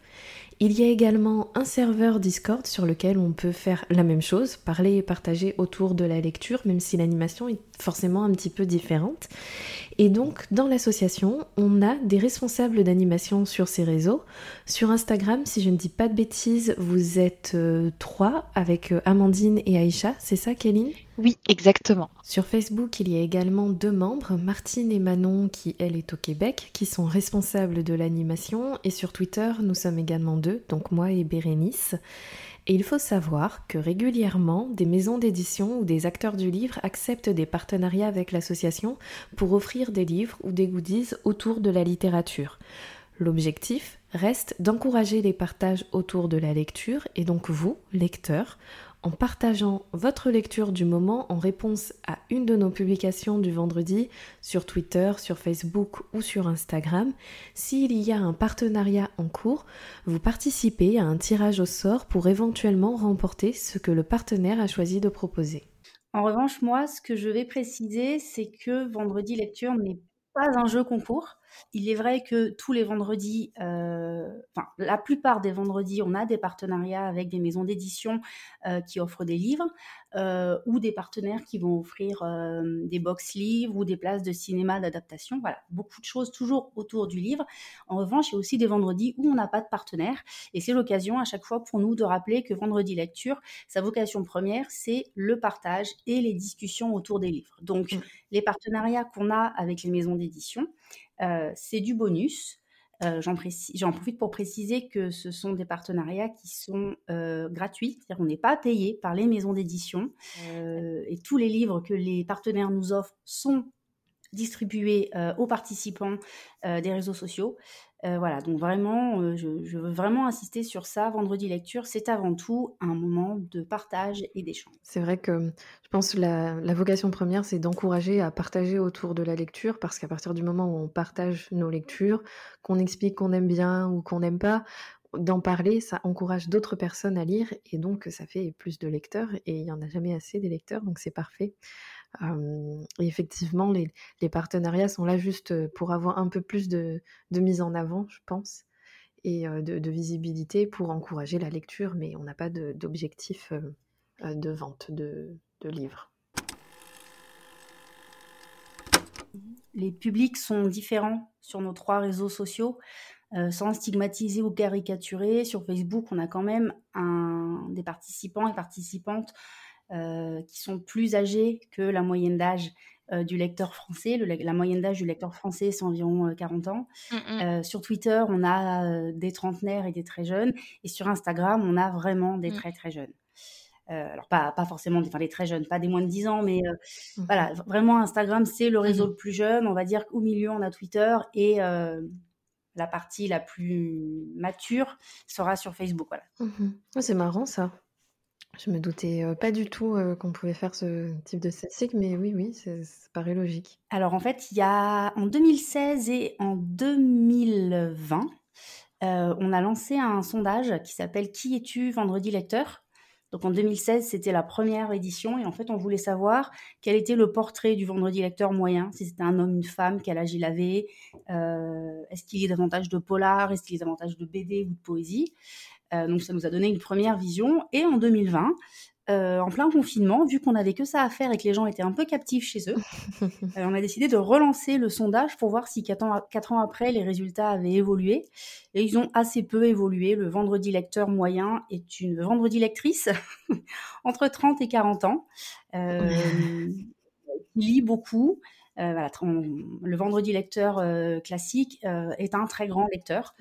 Il 0.61 0.71
y 0.71 0.83
a 0.83 0.87
également 0.87 1.51
un 1.53 1.65
serveur 1.65 2.21
Discord 2.21 2.65
sur 2.65 2.85
lequel 2.85 3.17
on 3.17 3.33
peut 3.33 3.51
faire 3.51 3.83
la 3.89 4.03
même 4.03 4.21
chose, 4.21 4.55
parler 4.55 4.95
et 4.95 5.01
partager 5.01 5.53
autour 5.57 5.95
de 5.95 6.05
la 6.05 6.21
lecture, 6.21 6.61
même 6.63 6.79
si 6.79 6.95
l'animation 6.95 7.49
est 7.49 7.59
forcément 7.79 8.23
un 8.23 8.31
petit 8.31 8.49
peu 8.49 8.65
différente. 8.65 9.27
Et 9.97 10.09
donc, 10.09 10.45
dans 10.51 10.67
l'association, 10.67 11.45
on 11.55 11.81
a 11.81 11.95
des 11.95 12.17
responsables 12.17 12.83
d'animation 12.83 13.45
sur 13.45 13.67
ces 13.67 13.83
réseaux. 13.83 14.23
Sur 14.65 14.91
Instagram, 14.91 15.41
si 15.45 15.61
je 15.61 15.69
ne 15.69 15.77
dis 15.77 15.89
pas 15.89 16.09
de 16.09 16.13
bêtises, 16.13 16.75
vous 16.77 17.17
êtes 17.17 17.53
euh, 17.55 17.91
trois 17.97 18.49
avec 18.55 18.91
euh, 18.91 18.99
Amandine 19.05 19.61
et 19.65 19.77
Aïcha, 19.77 20.13
c'est 20.19 20.35
ça, 20.35 20.53
Kéline? 20.53 20.91
Oui, 21.17 21.37
exactement. 21.47 22.09
Sur 22.23 22.45
Facebook, 22.45 22.99
il 22.99 23.09
y 23.09 23.17
a 23.17 23.21
également 23.21 23.69
deux 23.69 23.91
membres, 23.91 24.37
Martine 24.37 24.91
et 24.91 24.99
Manon, 24.99 25.47
qui 25.47 25.75
elle 25.79 25.95
est 25.95 26.13
au 26.13 26.17
Québec, 26.17 26.71
qui 26.73 26.85
sont 26.85 27.05
responsables 27.05 27.83
de 27.83 27.93
l'animation. 27.93 28.77
Et 28.83 28.89
sur 28.89 29.13
Twitter, 29.13 29.51
nous 29.61 29.75
sommes 29.75 29.99
également 29.99 30.35
deux, 30.35 30.63
donc 30.67 30.91
moi 30.91 31.11
et 31.11 31.23
Bérénice. 31.23 31.95
Et 32.67 32.73
il 32.73 32.83
faut 32.83 32.97
savoir 32.97 33.67
que 33.67 33.77
régulièrement, 33.77 34.69
des 34.71 34.85
maisons 34.85 35.19
d'édition 35.19 35.79
ou 35.79 35.85
des 35.85 36.07
acteurs 36.07 36.35
du 36.35 36.49
livre 36.49 36.79
acceptent 36.81 37.29
des 37.29 37.45
partenariats 37.45 38.07
avec 38.07 38.31
l'association 38.31 38.97
pour 39.35 39.53
offrir 39.53 39.91
des 39.91 40.05
livres 40.05 40.37
ou 40.43 40.51
des 40.51 40.67
goodies 40.67 41.11
autour 41.25 41.59
de 41.59 41.69
la 41.69 41.83
littérature. 41.83 42.57
L'objectif 43.19 43.99
reste 44.13 44.55
d'encourager 44.59 45.21
les 45.21 45.31
partages 45.31 45.85
autour 45.91 46.27
de 46.27 46.37
la 46.37 46.53
lecture 46.53 47.07
et 47.15 47.23
donc 47.23 47.49
vous, 47.49 47.77
lecteurs, 47.93 48.57
en 49.05 49.11
partageant 49.11 49.85
votre 49.93 50.31
lecture 50.31 50.71
du 50.71 50.83
moment 50.83 51.31
en 51.31 51.37
réponse 51.37 51.93
à 52.07 52.17
une 52.31 52.47
de 52.47 52.55
nos 52.55 52.71
publications 52.71 53.37
du 53.37 53.51
vendredi 53.51 54.09
sur 54.41 54.65
Twitter, 54.65 55.11
sur 55.19 55.37
Facebook 55.37 55.99
ou 56.11 56.21
sur 56.21 56.47
Instagram. 56.47 57.13
S'il 57.53 57.91
y 57.91 58.11
a 58.11 58.17
un 58.17 58.33
partenariat 58.33 59.11
en 59.19 59.27
cours, 59.27 59.67
vous 60.07 60.19
participez 60.19 60.97
à 60.97 61.03
un 61.03 61.17
tirage 61.17 61.59
au 61.59 61.67
sort 61.67 62.07
pour 62.07 62.27
éventuellement 62.27 62.95
remporter 62.95 63.53
ce 63.53 63.77
que 63.77 63.91
le 63.91 64.01
partenaire 64.01 64.59
a 64.59 64.65
choisi 64.65 64.99
de 64.99 65.09
proposer. 65.09 65.63
En 66.13 66.23
revanche, 66.23 66.63
moi, 66.63 66.87
ce 66.87 66.99
que 66.99 67.15
je 67.15 67.29
vais 67.29 67.45
préciser, 67.45 68.17
c'est 68.17 68.49
que 68.49 68.91
vendredi 68.91 69.35
lecture 69.35 69.75
n'est 69.75 69.99
pas 70.33 70.49
un 70.57 70.65
jeu 70.65 70.83
concours. 70.83 71.37
Il 71.73 71.89
est 71.89 71.95
vrai 71.95 72.23
que 72.23 72.49
tous 72.49 72.73
les 72.73 72.83
vendredis, 72.83 73.51
euh, 73.59 74.29
enfin 74.55 74.67
la 74.77 74.97
plupart 74.97 75.41
des 75.41 75.51
vendredis, 75.51 76.01
on 76.01 76.13
a 76.13 76.25
des 76.25 76.37
partenariats 76.37 77.05
avec 77.05 77.29
des 77.29 77.39
maisons 77.39 77.63
d'édition 77.63 78.21
euh, 78.65 78.81
qui 78.81 78.99
offrent 78.99 79.25
des 79.25 79.37
livres 79.37 79.67
euh, 80.15 80.57
ou 80.65 80.79
des 80.79 80.91
partenaires 80.91 81.43
qui 81.45 81.57
vont 81.57 81.79
offrir 81.79 82.23
des 82.85 82.99
box 82.99 83.33
livres 83.33 83.75
ou 83.75 83.85
des 83.85 83.97
places 83.97 84.23
de 84.23 84.31
cinéma 84.31 84.79
d'adaptation. 84.79 85.39
Voilà, 85.39 85.57
beaucoup 85.69 85.99
de 85.99 86.05
choses 86.05 86.31
toujours 86.31 86.71
autour 86.75 87.07
du 87.07 87.19
livre. 87.19 87.45
En 87.87 87.97
revanche, 87.97 88.29
il 88.29 88.33
y 88.33 88.35
a 88.35 88.39
aussi 88.39 88.57
des 88.57 88.67
vendredis 88.67 89.13
où 89.17 89.29
on 89.29 89.35
n'a 89.35 89.47
pas 89.47 89.61
de 89.61 89.67
partenaire 89.69 90.23
et 90.53 90.61
c'est 90.61 90.73
l'occasion 90.73 91.19
à 91.19 91.25
chaque 91.25 91.43
fois 91.43 91.63
pour 91.63 91.79
nous 91.79 91.95
de 91.95 92.03
rappeler 92.03 92.43
que 92.43 92.53
vendredi 92.53 92.95
lecture, 92.95 93.41
sa 93.67 93.81
vocation 93.81 94.23
première, 94.23 94.65
c'est 94.69 95.05
le 95.15 95.39
partage 95.39 95.87
et 96.07 96.21
les 96.21 96.33
discussions 96.33 96.93
autour 96.93 97.19
des 97.19 97.29
livres. 97.29 97.57
Donc, 97.61 97.93
mmh. 97.93 97.99
les 98.31 98.41
partenariats 98.41 99.05
qu'on 99.05 99.29
a 99.29 99.53
avec 99.57 99.83
les 99.83 99.89
maisons 99.89 100.15
d'édition, 100.15 100.67
c'est 101.55 101.81
du 101.81 101.93
bonus. 101.93 102.59
Euh, 103.03 103.21
j'en 103.21 103.91
profite 103.91 104.17
pour 104.17 104.31
préciser 104.31 104.87
que 104.87 105.11
ce 105.11 105.29
sont 105.31 105.51
des 105.53 105.65
partenariats 105.65 106.29
qui 106.29 106.47
sont 106.47 106.95
euh, 107.09 107.49
gratuits, 107.49 107.99
c'est-à-dire 107.99 108.17
qu'on 108.17 108.29
n'est 108.29 108.37
pas 108.37 108.55
payé 108.55 108.97
par 109.01 109.13
les 109.13 109.27
maisons 109.27 109.51
d'édition 109.51 110.11
et 110.47 111.19
tous 111.23 111.37
les 111.37 111.49
livres 111.49 111.81
que 111.81 111.93
les 111.93 112.23
partenaires 112.23 112.71
nous 112.71 112.93
offrent 112.93 113.15
sont 113.25 113.65
distribués 114.31 115.11
aux 115.37 115.47
participants 115.47 116.17
des 116.63 116.91
réseaux 116.93 117.13
sociaux. 117.13 117.57
Euh, 118.05 118.19
voilà, 118.19 118.39
donc 118.39 118.59
vraiment, 118.59 119.19
euh, 119.19 119.35
je, 119.35 119.47
veux 119.77 119.91
vraiment 119.91 120.27
insister 120.27 120.61
sur 120.61 120.85
ça. 120.85 121.09
Vendredi 121.09 121.47
lecture, 121.47 121.87
c'est 121.87 122.07
avant 122.07 122.35
tout 122.35 122.75
un 122.79 122.93
moment 122.93 123.37
de 123.37 123.61
partage 123.61 124.23
et 124.35 124.43
d'échange. 124.43 124.73
C'est 124.83 124.99
vrai 124.99 125.17
que 125.17 125.51
je 125.81 125.89
pense 125.89 126.13
que 126.13 126.19
la, 126.19 126.53
la 126.55 126.73
vocation 126.75 127.09
première, 127.09 127.45
c'est 127.45 127.57
d'encourager 127.57 128.21
à 128.21 128.29
partager 128.29 128.77
autour 128.77 129.15
de 129.15 129.23
la 129.23 129.35
lecture, 129.35 129.79
parce 129.79 129.97
qu'à 129.97 130.07
partir 130.07 130.35
du 130.35 130.43
moment 130.43 130.67
où 130.67 130.83
on 130.83 130.87
partage 130.87 131.47
nos 131.51 131.69
lectures, 131.69 132.21
qu'on 132.61 132.77
explique 132.77 133.15
qu'on 133.15 133.31
aime 133.31 133.47
bien 133.47 133.89
ou 133.89 134.03
qu'on 134.03 134.19
n'aime 134.19 134.39
pas, 134.39 134.63
d'en 135.17 135.39
parler, 135.39 135.79
ça 135.79 136.01
encourage 136.03 136.49
d'autres 136.49 136.75
personnes 136.75 137.17
à 137.17 137.25
lire, 137.25 137.51
et 137.71 137.77
donc 137.77 138.07
ça 138.11 138.25
fait 138.25 138.53
plus 138.57 138.77
de 138.77 138.87
lecteurs, 138.87 139.29
et 139.45 139.57
il 139.57 139.63
n'y 139.63 139.71
en 139.71 139.81
a 139.81 139.87
jamais 139.87 140.13
assez 140.13 140.39
des 140.39 140.49
lecteurs, 140.49 140.81
donc 140.81 140.99
c'est 140.99 141.11
parfait 141.11 141.53
et 142.21 143.07
effectivement, 143.07 143.71
les, 143.71 144.29
partenariats 144.29 144.87
sont 144.87 145.05
là 145.05 145.17
juste 145.17 145.67
pour 145.73 145.91
avoir 145.91 146.17
un 146.17 146.27
peu 146.27 146.41
plus 146.41 146.67
de, 146.67 147.01
mise 147.31 147.61
en 147.61 147.73
avant, 147.73 148.05
je 148.09 148.19
pense, 148.25 148.65
et 149.23 149.45
de, 149.47 149.89
visibilité 149.89 150.67
pour 150.67 150.89
encourager 150.89 151.39
la 151.39 151.49
lecture, 151.49 151.95
mais 151.95 152.15
on 152.15 152.23
n'a 152.23 152.35
pas 152.35 152.49
d'objectif 152.49 153.53
de, 154.23 154.49
vente 154.51 154.91
de, 154.91 155.37
livres. 155.63 156.11
les 159.73 159.91
publics 159.91 160.37
sont 160.37 160.67
différents 160.67 161.33
sur 161.41 161.59
nos 161.59 161.73
trois 161.73 161.99
réseaux 161.99 162.29
sociaux. 162.29 162.79
Sans 163.49 163.73
stigmatiser 163.73 164.41
ou 164.41 164.49
caricaturer, 164.49 165.43
sur 165.43 165.65
Facebook, 165.65 166.05
on 166.11 166.19
a 166.19 166.27
quand 166.27 166.43
même 166.43 166.73
des 167.73 167.83
participants 167.83 168.47
et 168.47 168.53
participantes 168.53 169.33
qui 169.89 170.61
sont 170.61 170.79
plus 170.79 171.15
âgés 171.15 171.59
que 171.71 171.81
la 171.81 172.01
moyenne 172.01 172.37
d'âge 172.37 172.71
euh, 173.11 173.23
du 173.23 173.37
lecteur 173.37 173.75
français. 173.75 174.17
la 174.17 174.53
moyenne 174.53 174.81
d'âge 174.81 174.97
du 174.97 175.05
lecteur 175.05 175.35
français, 175.35 175.71
c'est 175.71 175.83
environ 175.83 176.33
40 176.33 176.67
ans. 176.69 176.87
Mm, 177.11 177.17
mm. 177.59 177.63
sur 177.63 177.81
Twitter, 177.81 178.23
on 178.29 178.43
a 178.43 179.11
des 179.11 179.31
trentenaires 179.31 179.85
et 179.85 179.91
des 179.91 180.03
très 180.03 180.23
jeunes. 180.23 180.53
Et 180.83 180.87
sur 180.87 181.07
Instagram, 181.07 181.61
on 181.63 181.77
a 181.77 181.91
vraiment 181.91 182.39
des 182.39 182.49
mm. 182.49 182.55
très 182.55 182.71
très 182.71 182.89
jeunes. 182.89 183.13
alors 183.87 184.27
pas, 184.27 184.51
pas 184.53 184.65
forcément 184.65 185.01
enfin, 185.05 185.19
les 185.19 185.29
très 185.29 185.45
jeunes, 185.45 185.67
pas 185.67 185.77
des 185.77 185.87
moins 185.87 186.01
de 186.01 186.07
10 186.07 186.27
ans, 186.27 186.41
mais 186.41 186.63
voilà, 187.17 187.53
vraiment 187.67 187.99
Instagram, 187.99 188.43
c'est 188.45 188.71
le 188.71 188.79
réseau 188.79 189.05
le 189.05 189.15
plus 189.15 189.33
jeune. 189.33 189.67
On 189.67 189.73
va 189.73 189.85
dire 189.85 190.07
qu'au 190.07 190.19
milieu, 190.19 190.49
on 190.49 190.63
a 190.63 190.71
Twitter 190.71 191.15
et 191.35 191.57
la 191.57 192.87
partie 192.87 193.27
la 193.27 193.39
plus 193.39 194.25
mature 194.35 194.97
sera 195.27 195.55
sur 195.55 195.75
Facebook. 195.75 196.07
Voilà. 196.09 196.23
Mmh 196.39 196.71
c'est 196.99 197.13
marrant 197.13 197.45
ça. 197.45 197.71
Je 198.59 198.71
me 198.71 198.79
doutais 198.79 199.23
euh, 199.23 199.35
pas 199.35 199.51
du 199.51 199.69
tout 199.69 199.95
euh, 199.95 200.15
qu'on 200.15 200.31
pouvait 200.31 200.53
faire 200.53 200.75
ce 200.75 201.13
type 201.23 201.39
de 201.39 201.49
statistique, 201.49 201.93
mais 201.93 202.15
oui, 202.15 202.33
oui, 202.35 202.53
ça 202.53 202.71
paraît 203.13 203.33
logique. 203.33 203.79
Alors 203.89 204.13
en 204.13 204.19
fait, 204.19 204.51
il 204.51 204.57
y 204.57 204.61
a 204.61 205.13
en 205.17 205.25
2016 205.25 206.09
et 206.09 206.35
en 206.39 206.55
2020, 206.55 208.21
euh, 209.03 209.35
on 209.39 209.53
a 209.53 209.61
lancé 209.61 209.97
un 209.97 210.21
sondage 210.21 210.73
qui 210.83 210.93
s'appelle 210.93 211.31
Qui 211.31 211.55
es-tu 211.55 211.91
vendredi 211.91 212.31
lecteur? 212.31 212.83
Donc 213.31 213.43
en 213.43 213.51
2016, 213.51 214.07
c'était 214.07 214.31
la 214.31 214.43
première 214.43 214.93
édition 214.93 215.37
et 215.37 215.45
en 215.45 215.51
fait, 215.51 215.69
on 215.69 215.75
voulait 215.75 215.97
savoir 215.97 216.51
quel 216.81 216.95
était 216.95 217.15
le 217.15 217.33
portrait 217.33 217.75
du 217.75 217.85
vendredi 217.85 218.21
lecteur 218.21 218.53
moyen, 218.53 218.91
si 218.93 219.05
c'était 219.05 219.23
un 219.23 219.37
homme, 219.39 219.57
une 219.57 219.63
femme, 219.63 220.01
quel 220.01 220.17
âge 220.17 220.33
il 220.33 220.45
avait, 220.45 220.87
est-ce 221.27 222.23
qu'il 222.23 222.39
y 222.39 222.45
a 222.45 222.47
davantage 222.47 222.87
de 222.87 222.97
polar, 222.97 223.51
est-ce 223.51 223.63
qu'il 223.63 223.75
y 223.75 223.81
a 223.81 223.83
davantage 223.83 224.15
de 224.15 224.25
BD 224.25 224.67
ou 224.69 224.75
de 224.75 224.79
poésie? 224.81 225.33
Euh, 225.93 226.07
donc 226.07 226.21
ça 226.21 226.33
nous 226.33 226.45
a 226.45 226.49
donné 226.49 226.67
une 226.67 226.79
première 226.79 227.17
vision. 227.17 227.63
Et 227.71 227.85
en 227.85 227.97
2020, 227.97 228.53
euh, 229.07 229.39
en 229.39 229.49
plein 229.49 229.69
confinement, 229.69 230.25
vu 230.25 230.39
qu'on 230.39 230.55
avait 230.55 230.73
que 230.73 230.83
ça 230.83 231.03
à 231.03 231.09
faire 231.11 231.31
et 231.31 231.37
que 231.37 231.43
les 231.43 231.53
gens 231.53 231.67
étaient 231.67 231.83
un 231.83 231.91
peu 231.91 232.05
captifs 232.05 232.45
chez 232.45 232.71
eux, 232.71 232.75
euh, 233.21 233.27
on 233.57 233.73
a 233.75 233.81
décidé 233.81 234.07
de 234.07 234.17
relancer 234.17 234.79
le 234.79 234.89
sondage 234.89 235.37
pour 235.37 235.51
voir 235.51 235.67
si 235.67 235.83
quatre 235.83 236.03
ans, 236.03 236.59
après, 236.59 236.91
les 236.91 237.03
résultats 237.03 237.49
avaient 237.49 237.73
évolué. 237.73 238.25
Et 238.73 238.83
ils 238.83 238.97
ont 238.97 239.09
assez 239.13 239.43
peu 239.43 239.65
évolué. 239.65 240.15
Le 240.15 240.27
vendredi 240.27 240.71
lecteur 240.71 241.07
moyen 241.07 241.63
est 241.69 241.99
une 241.99 242.21
vendredi 242.21 242.59
lectrice 242.59 243.09
entre 244.03 244.27
30 244.27 244.61
et 244.61 244.67
40 244.67 245.03
ans. 245.03 245.27
Euh, 245.75 246.09
il 247.55 247.67
lit 247.67 247.81
beaucoup. 247.81 248.41
voilà, 248.75 249.11
le 249.21 249.97
vendredi 249.97 250.33
lecteur 250.33 250.81
classique 251.23 251.79
est 251.83 252.33
un 252.33 252.45
très 252.47 252.67
grand 252.67 252.87
lecteur. 252.91 253.35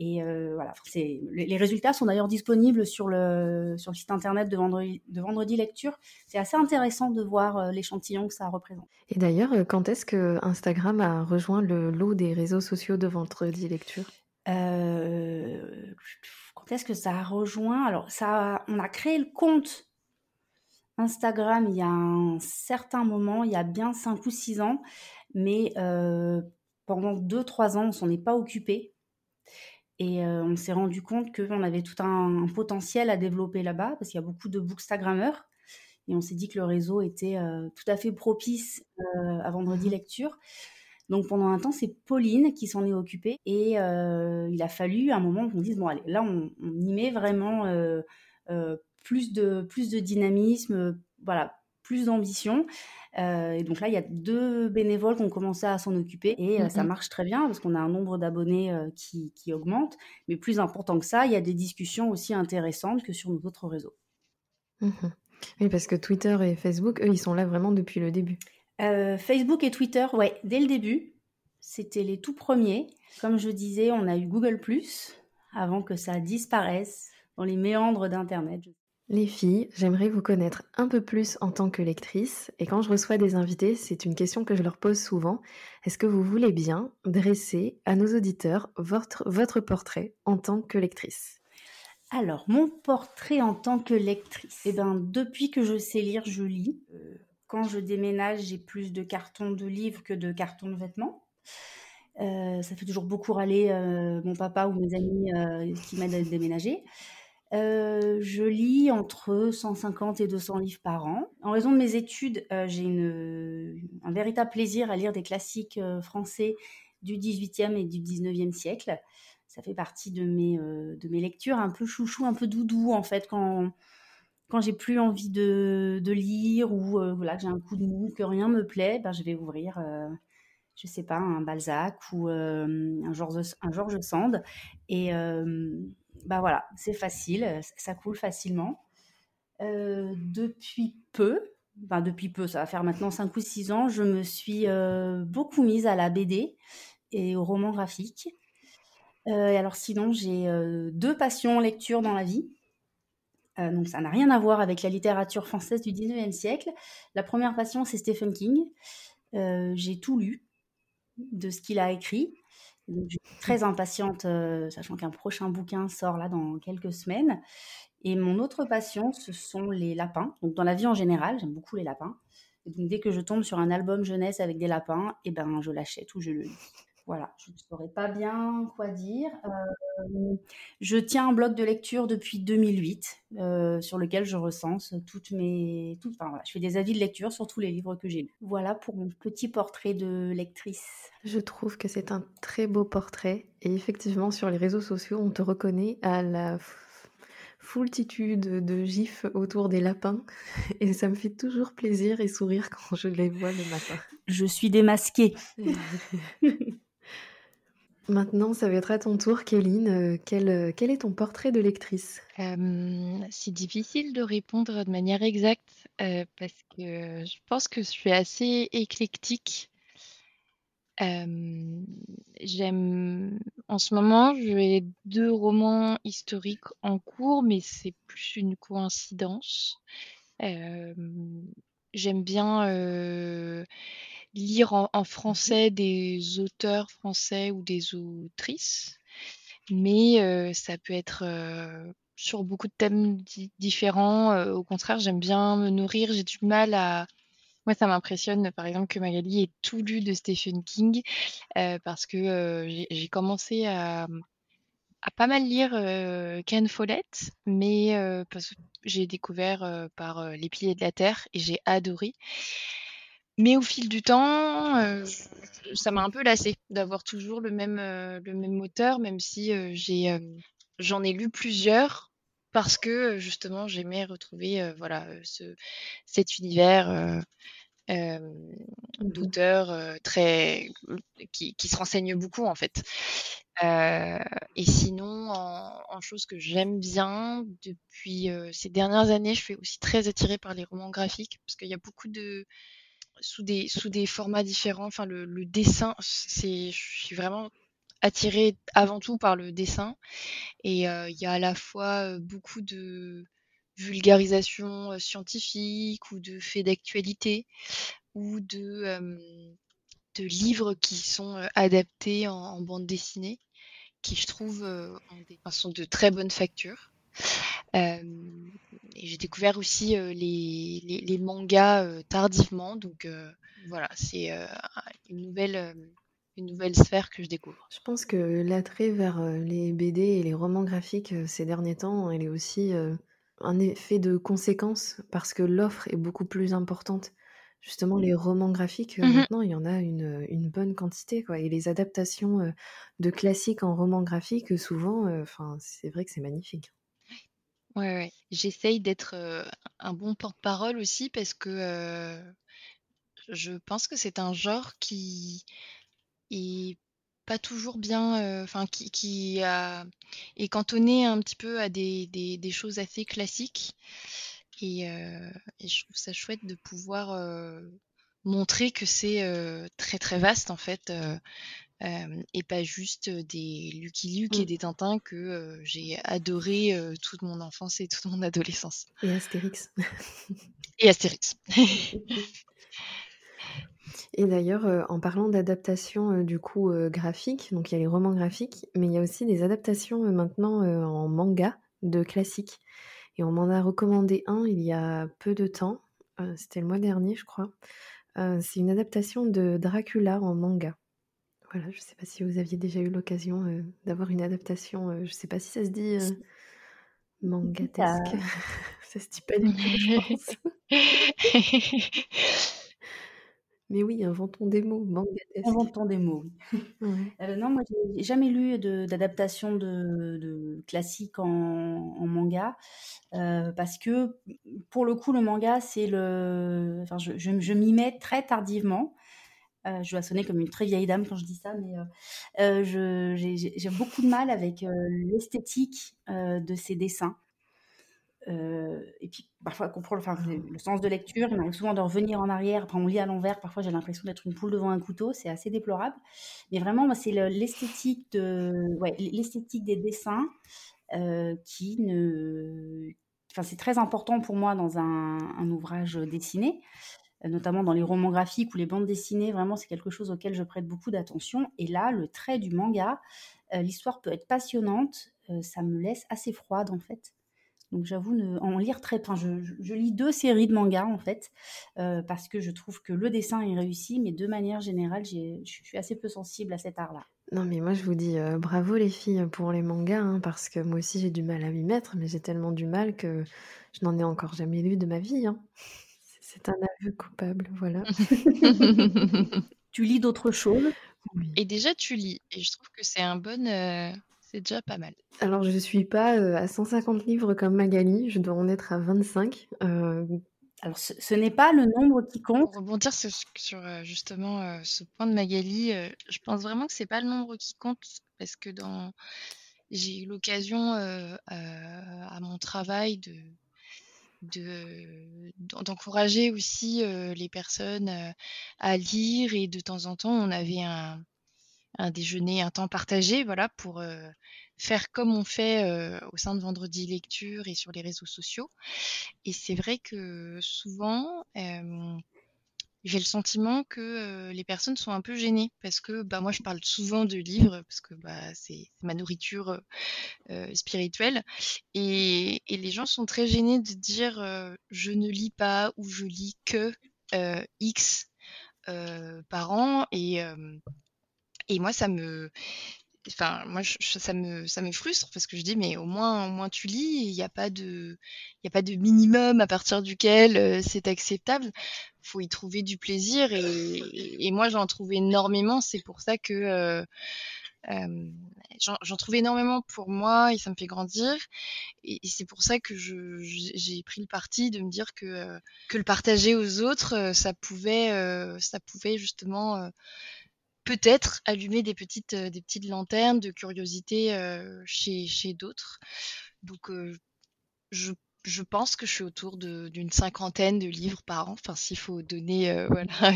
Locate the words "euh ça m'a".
264.78-266.02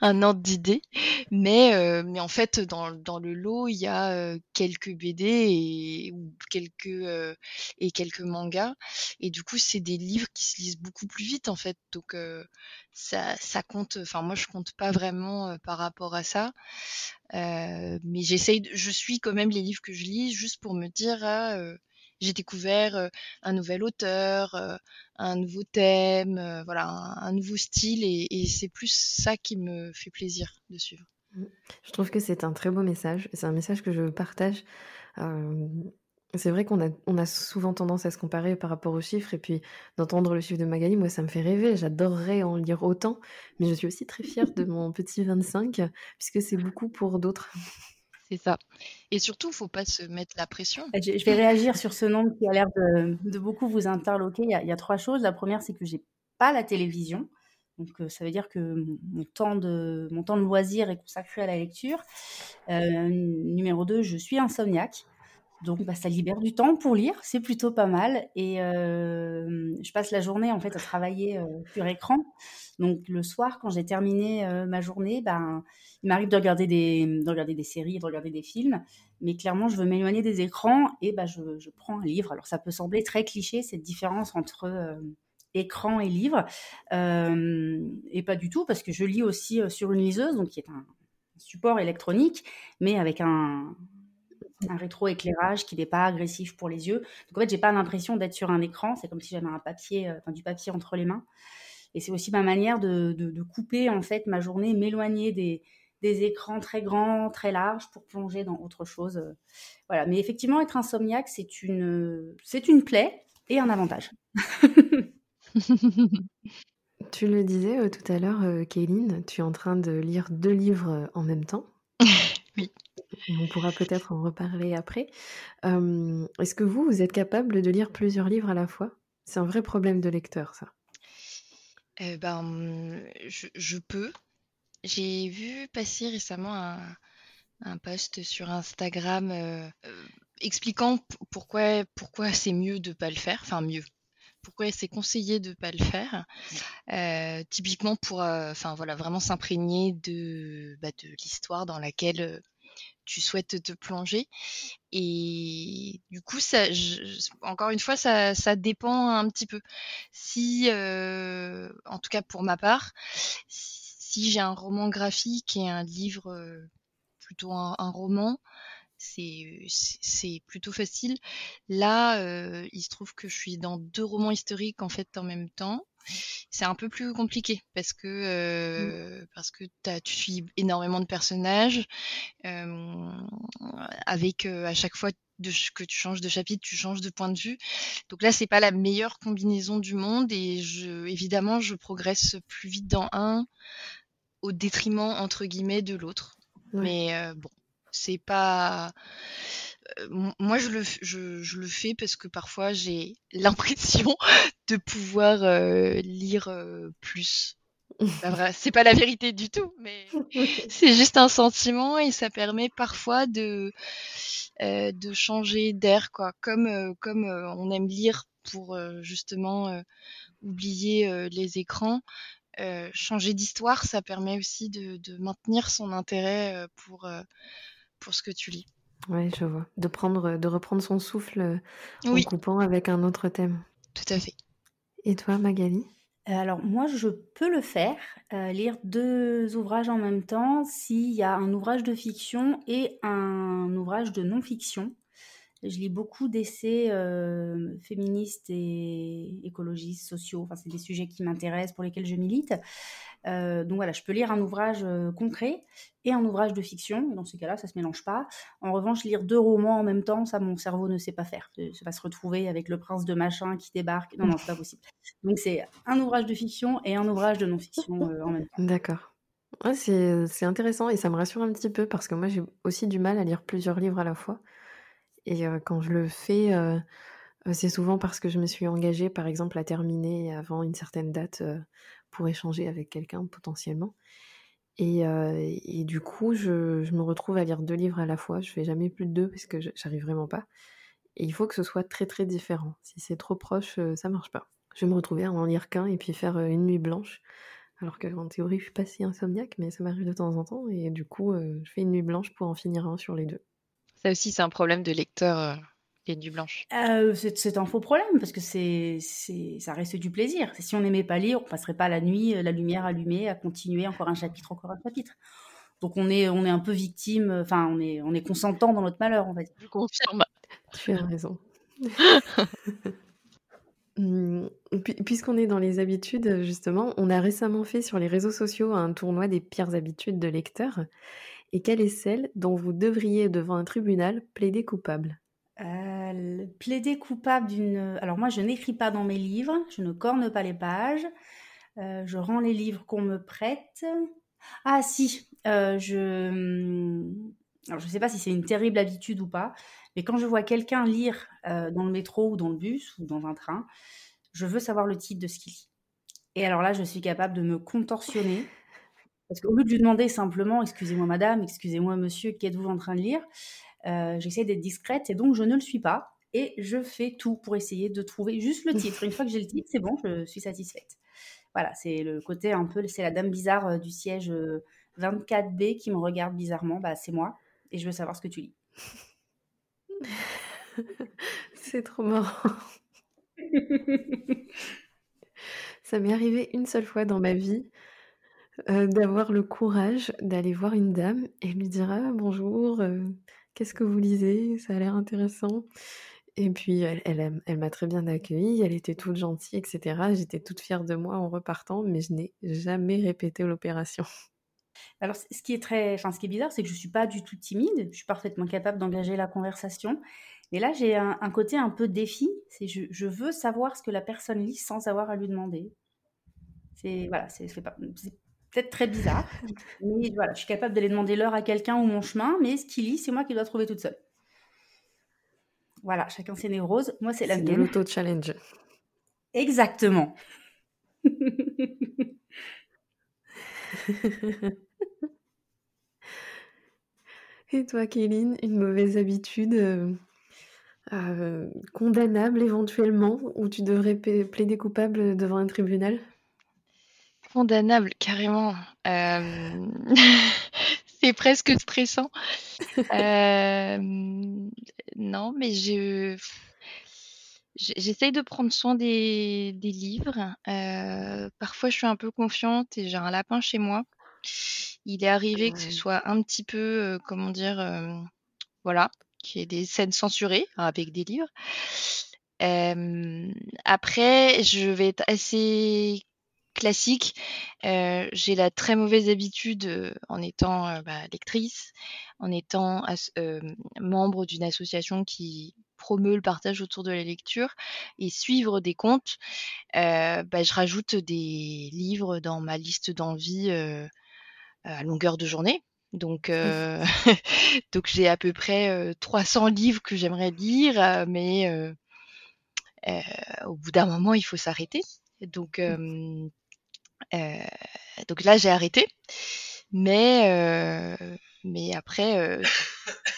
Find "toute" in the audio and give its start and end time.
398.94-399.16, 400.40-400.60, 423.66-423.80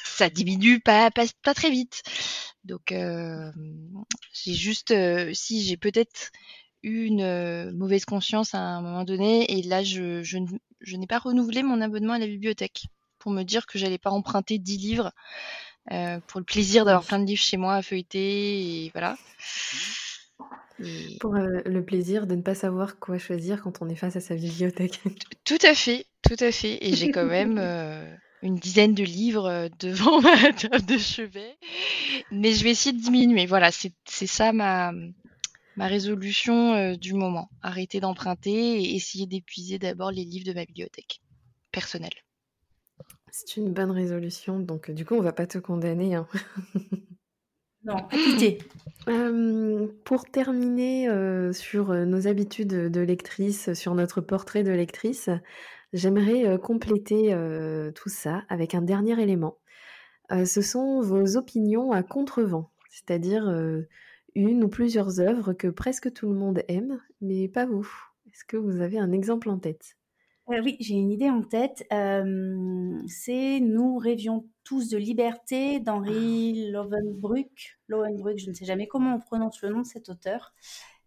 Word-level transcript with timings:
ça 0.05 0.31
diminue 0.31 0.81
pas, 0.81 1.11
pas, 1.11 1.25
pas, 1.43 1.55
très 1.55 1.71
vite. 1.71 2.03
Donc, 2.65 2.95
j'ai 4.33 4.55
juste, 4.55 4.95
si 5.35 5.65
j'ai 5.65 5.77
peut-être 5.77 6.31
eu 6.83 7.05
une 7.05 7.73
mauvaise 7.73 8.05
conscience 8.05 8.55
à 8.55 8.59
un 8.59 8.81
moment 8.83 9.05
donné, 9.05 9.59
et 9.59 9.63
là, 9.63 9.83
je, 9.83 10.23
je, 10.23 10.39
je 10.81 10.97
n'ai 10.97 11.07
pas 11.07 11.19
renouvelé 11.19 11.63
mon 11.63 11.81
abonnement 11.81 12.15
à 12.15 12.19
la 12.19 12.27
bibliothèque 12.27 12.85
pour 13.19 13.33
me 13.33 13.43
dire 13.43 13.67
que 13.67 13.79
j'allais 13.79 13.99
pas 13.99 14.11
emprunter 14.11 14.59
10 14.59 14.79
livres 14.79 15.13
pour 16.27 16.41
le 16.41 16.45
plaisir 16.45 16.85
d'avoir 16.85 17.05
plein 17.05 17.19
de 17.19 17.27
livres 17.27 17.43
chez 17.43 17.57
moi 17.57 17.75
à 17.75 17.83
feuilleter, 17.83 18.85
et 18.85 18.91
voilà. 18.93 19.17
Pour 21.21 21.35
le 21.35 21.81
plaisir 21.81 22.27
de 22.27 22.35
ne 22.35 22.43
pas 22.43 22.55
savoir 22.55 22.99
quoi 22.99 23.19
choisir 23.19 23.63
quand 23.63 23.83
on 23.83 23.89
est 23.89 23.97
face 23.97 24.17
à 24.17 24.21
sa 24.21 24.35
bibliothèque. 24.35 25.01
Tout 25.45 25.59
à 25.63 25.75
fait, 25.75 26.07
tout 26.23 26.37
à 26.39 26.53
fait. 26.53 26.79
Et 26.87 26.95
j'ai 26.95 27.11
quand 27.11 27.25
même 27.25 27.59
une 28.43 28.57
dizaine 28.57 28.95
de 28.95 29.03
livres 29.03 29.69
devant 29.81 30.21
ma 30.21 30.53
table 30.53 30.85
de 30.87 30.99
chevet. 30.99 31.57
Mais 32.31 32.53
je 32.53 32.63
vais 32.65 32.71
essayer 32.71 32.97
de 32.97 33.03
diminuer. 33.03 33.47
Voilà, 33.47 33.71
c'est 33.73 34.27
ça 34.27 34.53
ma, 34.53 34.93
ma 35.77 35.87
résolution 35.87 36.95
du 36.95 37.15
moment. 37.15 37.51
Arrêter 37.63 38.01
d'emprunter 38.01 38.83
et 38.83 38.95
essayer 38.95 39.27
d'épuiser 39.27 39.79
d'abord 39.79 40.13
les 40.13 40.25
livres 40.25 40.47
de 40.47 40.53
ma 40.53 40.65
bibliothèque 40.65 41.21
personnelle. 41.73 42.15
C'est 43.31 43.57
une 43.57 43.73
bonne 43.73 43.91
résolution. 43.91 44.59
Donc, 44.59 44.91
du 44.91 45.05
coup, 45.05 45.15
on 45.15 45.23
va 45.23 45.33
pas 45.33 45.47
te 45.47 45.59
condamner. 45.59 46.15
Hein. 46.15 46.27
Pitié. 48.11 48.59
pour 50.05 50.25
terminer 50.27 51.09
sur 51.53 51.95
nos 51.95 52.27
habitudes 52.27 52.91
de 52.91 53.01
lectrice, 53.01 53.73
sur 53.73 53.95
notre 53.95 54.21
portrait 54.21 54.63
de 54.63 54.71
lectrice, 54.71 55.31
j'aimerais 55.93 56.59
compléter 56.59 57.35
tout 57.95 58.09
ça 58.11 58.45
avec 58.51 58.75
un 58.75 58.83
dernier 58.83 59.21
élément. 59.23 59.57
ce 60.31 60.61
sont 60.61 61.01
vos 61.01 61.37
opinions 61.39 61.93
à 61.93 62.03
contrevent, 62.03 62.71
c'est-à-dire 62.91 63.49
une 64.35 64.65
ou 64.65 64.69
plusieurs 64.69 65.21
œuvres 65.21 65.53
que 65.53 65.69
presque 65.69 66.13
tout 66.13 66.29
le 66.29 66.39
monde 66.39 66.63
aime, 66.69 67.01
mais 67.21 67.49
pas 67.49 67.67
vous. 67.67 67.89
Est-ce 68.33 68.45
que 68.45 68.57
vous 68.57 68.81
avez 68.81 68.99
un 68.99 69.13
exemple 69.13 69.49
en 69.49 69.59
tête? 69.59 69.98
Euh, 70.51 70.61
oui, 70.63 70.77
j'ai 70.81 70.95
une 70.95 71.11
idée 71.11 71.31
en 71.31 71.43
tête. 71.43 71.85
c'est 73.07 73.61
Nous 73.61 73.99
rêvions 73.99 74.47
tous 74.65 74.89
de 74.89 74.97
liberté 74.97 75.81
d'Henri 75.81 76.71
Lovenbruck. 76.71 77.79
Lovenbruck, 77.89 78.39
je 78.39 78.49
ne 78.49 78.55
sais 78.55 78.65
jamais 78.65 78.87
comment 78.87 79.15
on 79.17 79.21
prononce 79.21 79.61
le 79.63 79.71
nom 79.71 79.81
de 79.81 79.87
cet 79.87 80.09
auteur. 80.09 80.55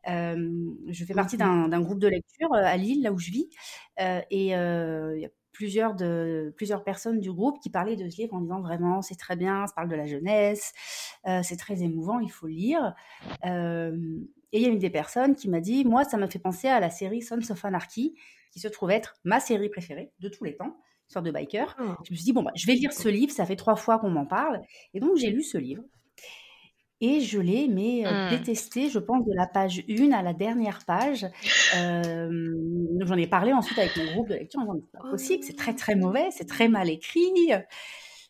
je 0.06 1.06
fais 1.06 1.14
partie 1.14 1.38
d'un 1.38 1.82
groupe 1.82 2.00
de 2.00 2.08
lecture 2.08 2.54
à 2.54 2.78
Lille, 2.78 3.04
là 3.04 3.12
où 3.12 3.18
je 3.18 3.32
vis. 3.32 3.50
et 3.98 4.26
il 4.32 5.20
y 5.22 5.26
a 5.26 5.30
plusieurs, 5.52 5.96
de, 5.96 6.54
plusieurs 6.56 6.84
personnes 6.84 7.20
du 7.20 7.32
groupe 7.32 7.60
qui 7.62 7.70
parlaient 7.70 7.96
de 7.96 8.10
ce 8.10 8.18
livre 8.18 8.34
en 8.34 8.42
disant 8.42 8.62
vraiment 8.62 9.02
c'est 9.02 9.18
très 9.18 9.36
bien, 9.36 9.68
ça 9.68 9.74
parle 9.76 9.90
de 9.90 9.96
la 9.96 10.06
jeunesse, 10.06 10.74
c'est 11.44 11.58
très 11.58 11.82
émouvant, 11.84 12.20
il 12.20 12.32
faut 12.32 12.48
lire. 12.48 12.96
Et 14.54 14.60
il 14.60 14.64
y 14.64 14.66
a 14.66 14.70
une 14.70 14.80
des 14.80 14.90
personnes 14.90 15.36
qui 15.36 15.50
m'a 15.50 15.60
dit, 15.60 15.86
moi 15.86 16.04
ça 16.04 16.18
m'a 16.18 16.28
fait 16.28 16.40
penser 16.40 16.68
à 16.68 16.80
la 16.80 16.90
série 16.90 17.22
Sons 17.22 17.40
of 17.50 17.66
Anarchy, 17.66 18.16
qui 18.52 18.60
se 18.60 18.68
trouve 18.68 18.92
être 18.92 19.16
ma 19.24 19.40
série 19.40 19.70
préférée 19.70 20.12
de 20.20 20.30
tous 20.30 20.44
les 20.44 20.56
temps, 20.56 20.78
histoire 21.08 21.24
de 21.24 21.32
biker. 21.32 21.76
Ah. 21.80 21.98
Je 22.04 22.12
me 22.12 22.16
suis 22.16 22.26
dit, 22.26 22.34
bon, 22.34 22.44
bah, 22.44 22.52
je 22.56 22.68
vais 22.68 22.74
lire 22.74 22.94
ce 22.94 23.10
livre, 23.10 23.32
ça 23.32 23.46
fait 23.46 23.56
trois 23.56 23.76
fois 23.76 24.00
qu'on 24.00 24.10
m'en 24.10 24.26
parle. 24.26 24.62
Et 24.94 25.00
donc, 25.00 25.18
j'ai 25.18 25.30
lu 25.30 25.44
ce 25.44 25.58
livre. 25.58 25.84
Et 27.04 27.20
je 27.20 27.40
l'ai, 27.40 27.68
mais 27.68 28.06
euh, 28.06 28.28
mmh. 28.28 28.30
détesté, 28.30 28.90
je 28.90 29.00
pense, 29.00 29.26
de 29.26 29.34
la 29.36 29.48
page 29.48 29.84
1 29.90 30.12
à 30.12 30.22
la 30.22 30.34
dernière 30.34 30.80
page. 30.86 31.26
Euh, 31.78 32.30
J'en 33.00 33.16
ai 33.16 33.28
parlé 33.28 33.54
ensuite 33.54 33.80
avec 33.80 33.96
mon 33.96 34.12
groupe 34.12 34.28
de 34.28 34.34
lecture 34.34 34.60
en 34.60 34.74
disant, 34.74 34.80
c'est 34.84 35.00
pas 35.00 35.10
possible, 35.10 35.44
c'est 35.46 35.56
très 35.56 35.74
très 35.74 35.96
mauvais, 35.96 36.28
c'est 36.32 36.44
très 36.44 36.68
mal 36.68 36.90
écrit. 36.90 37.32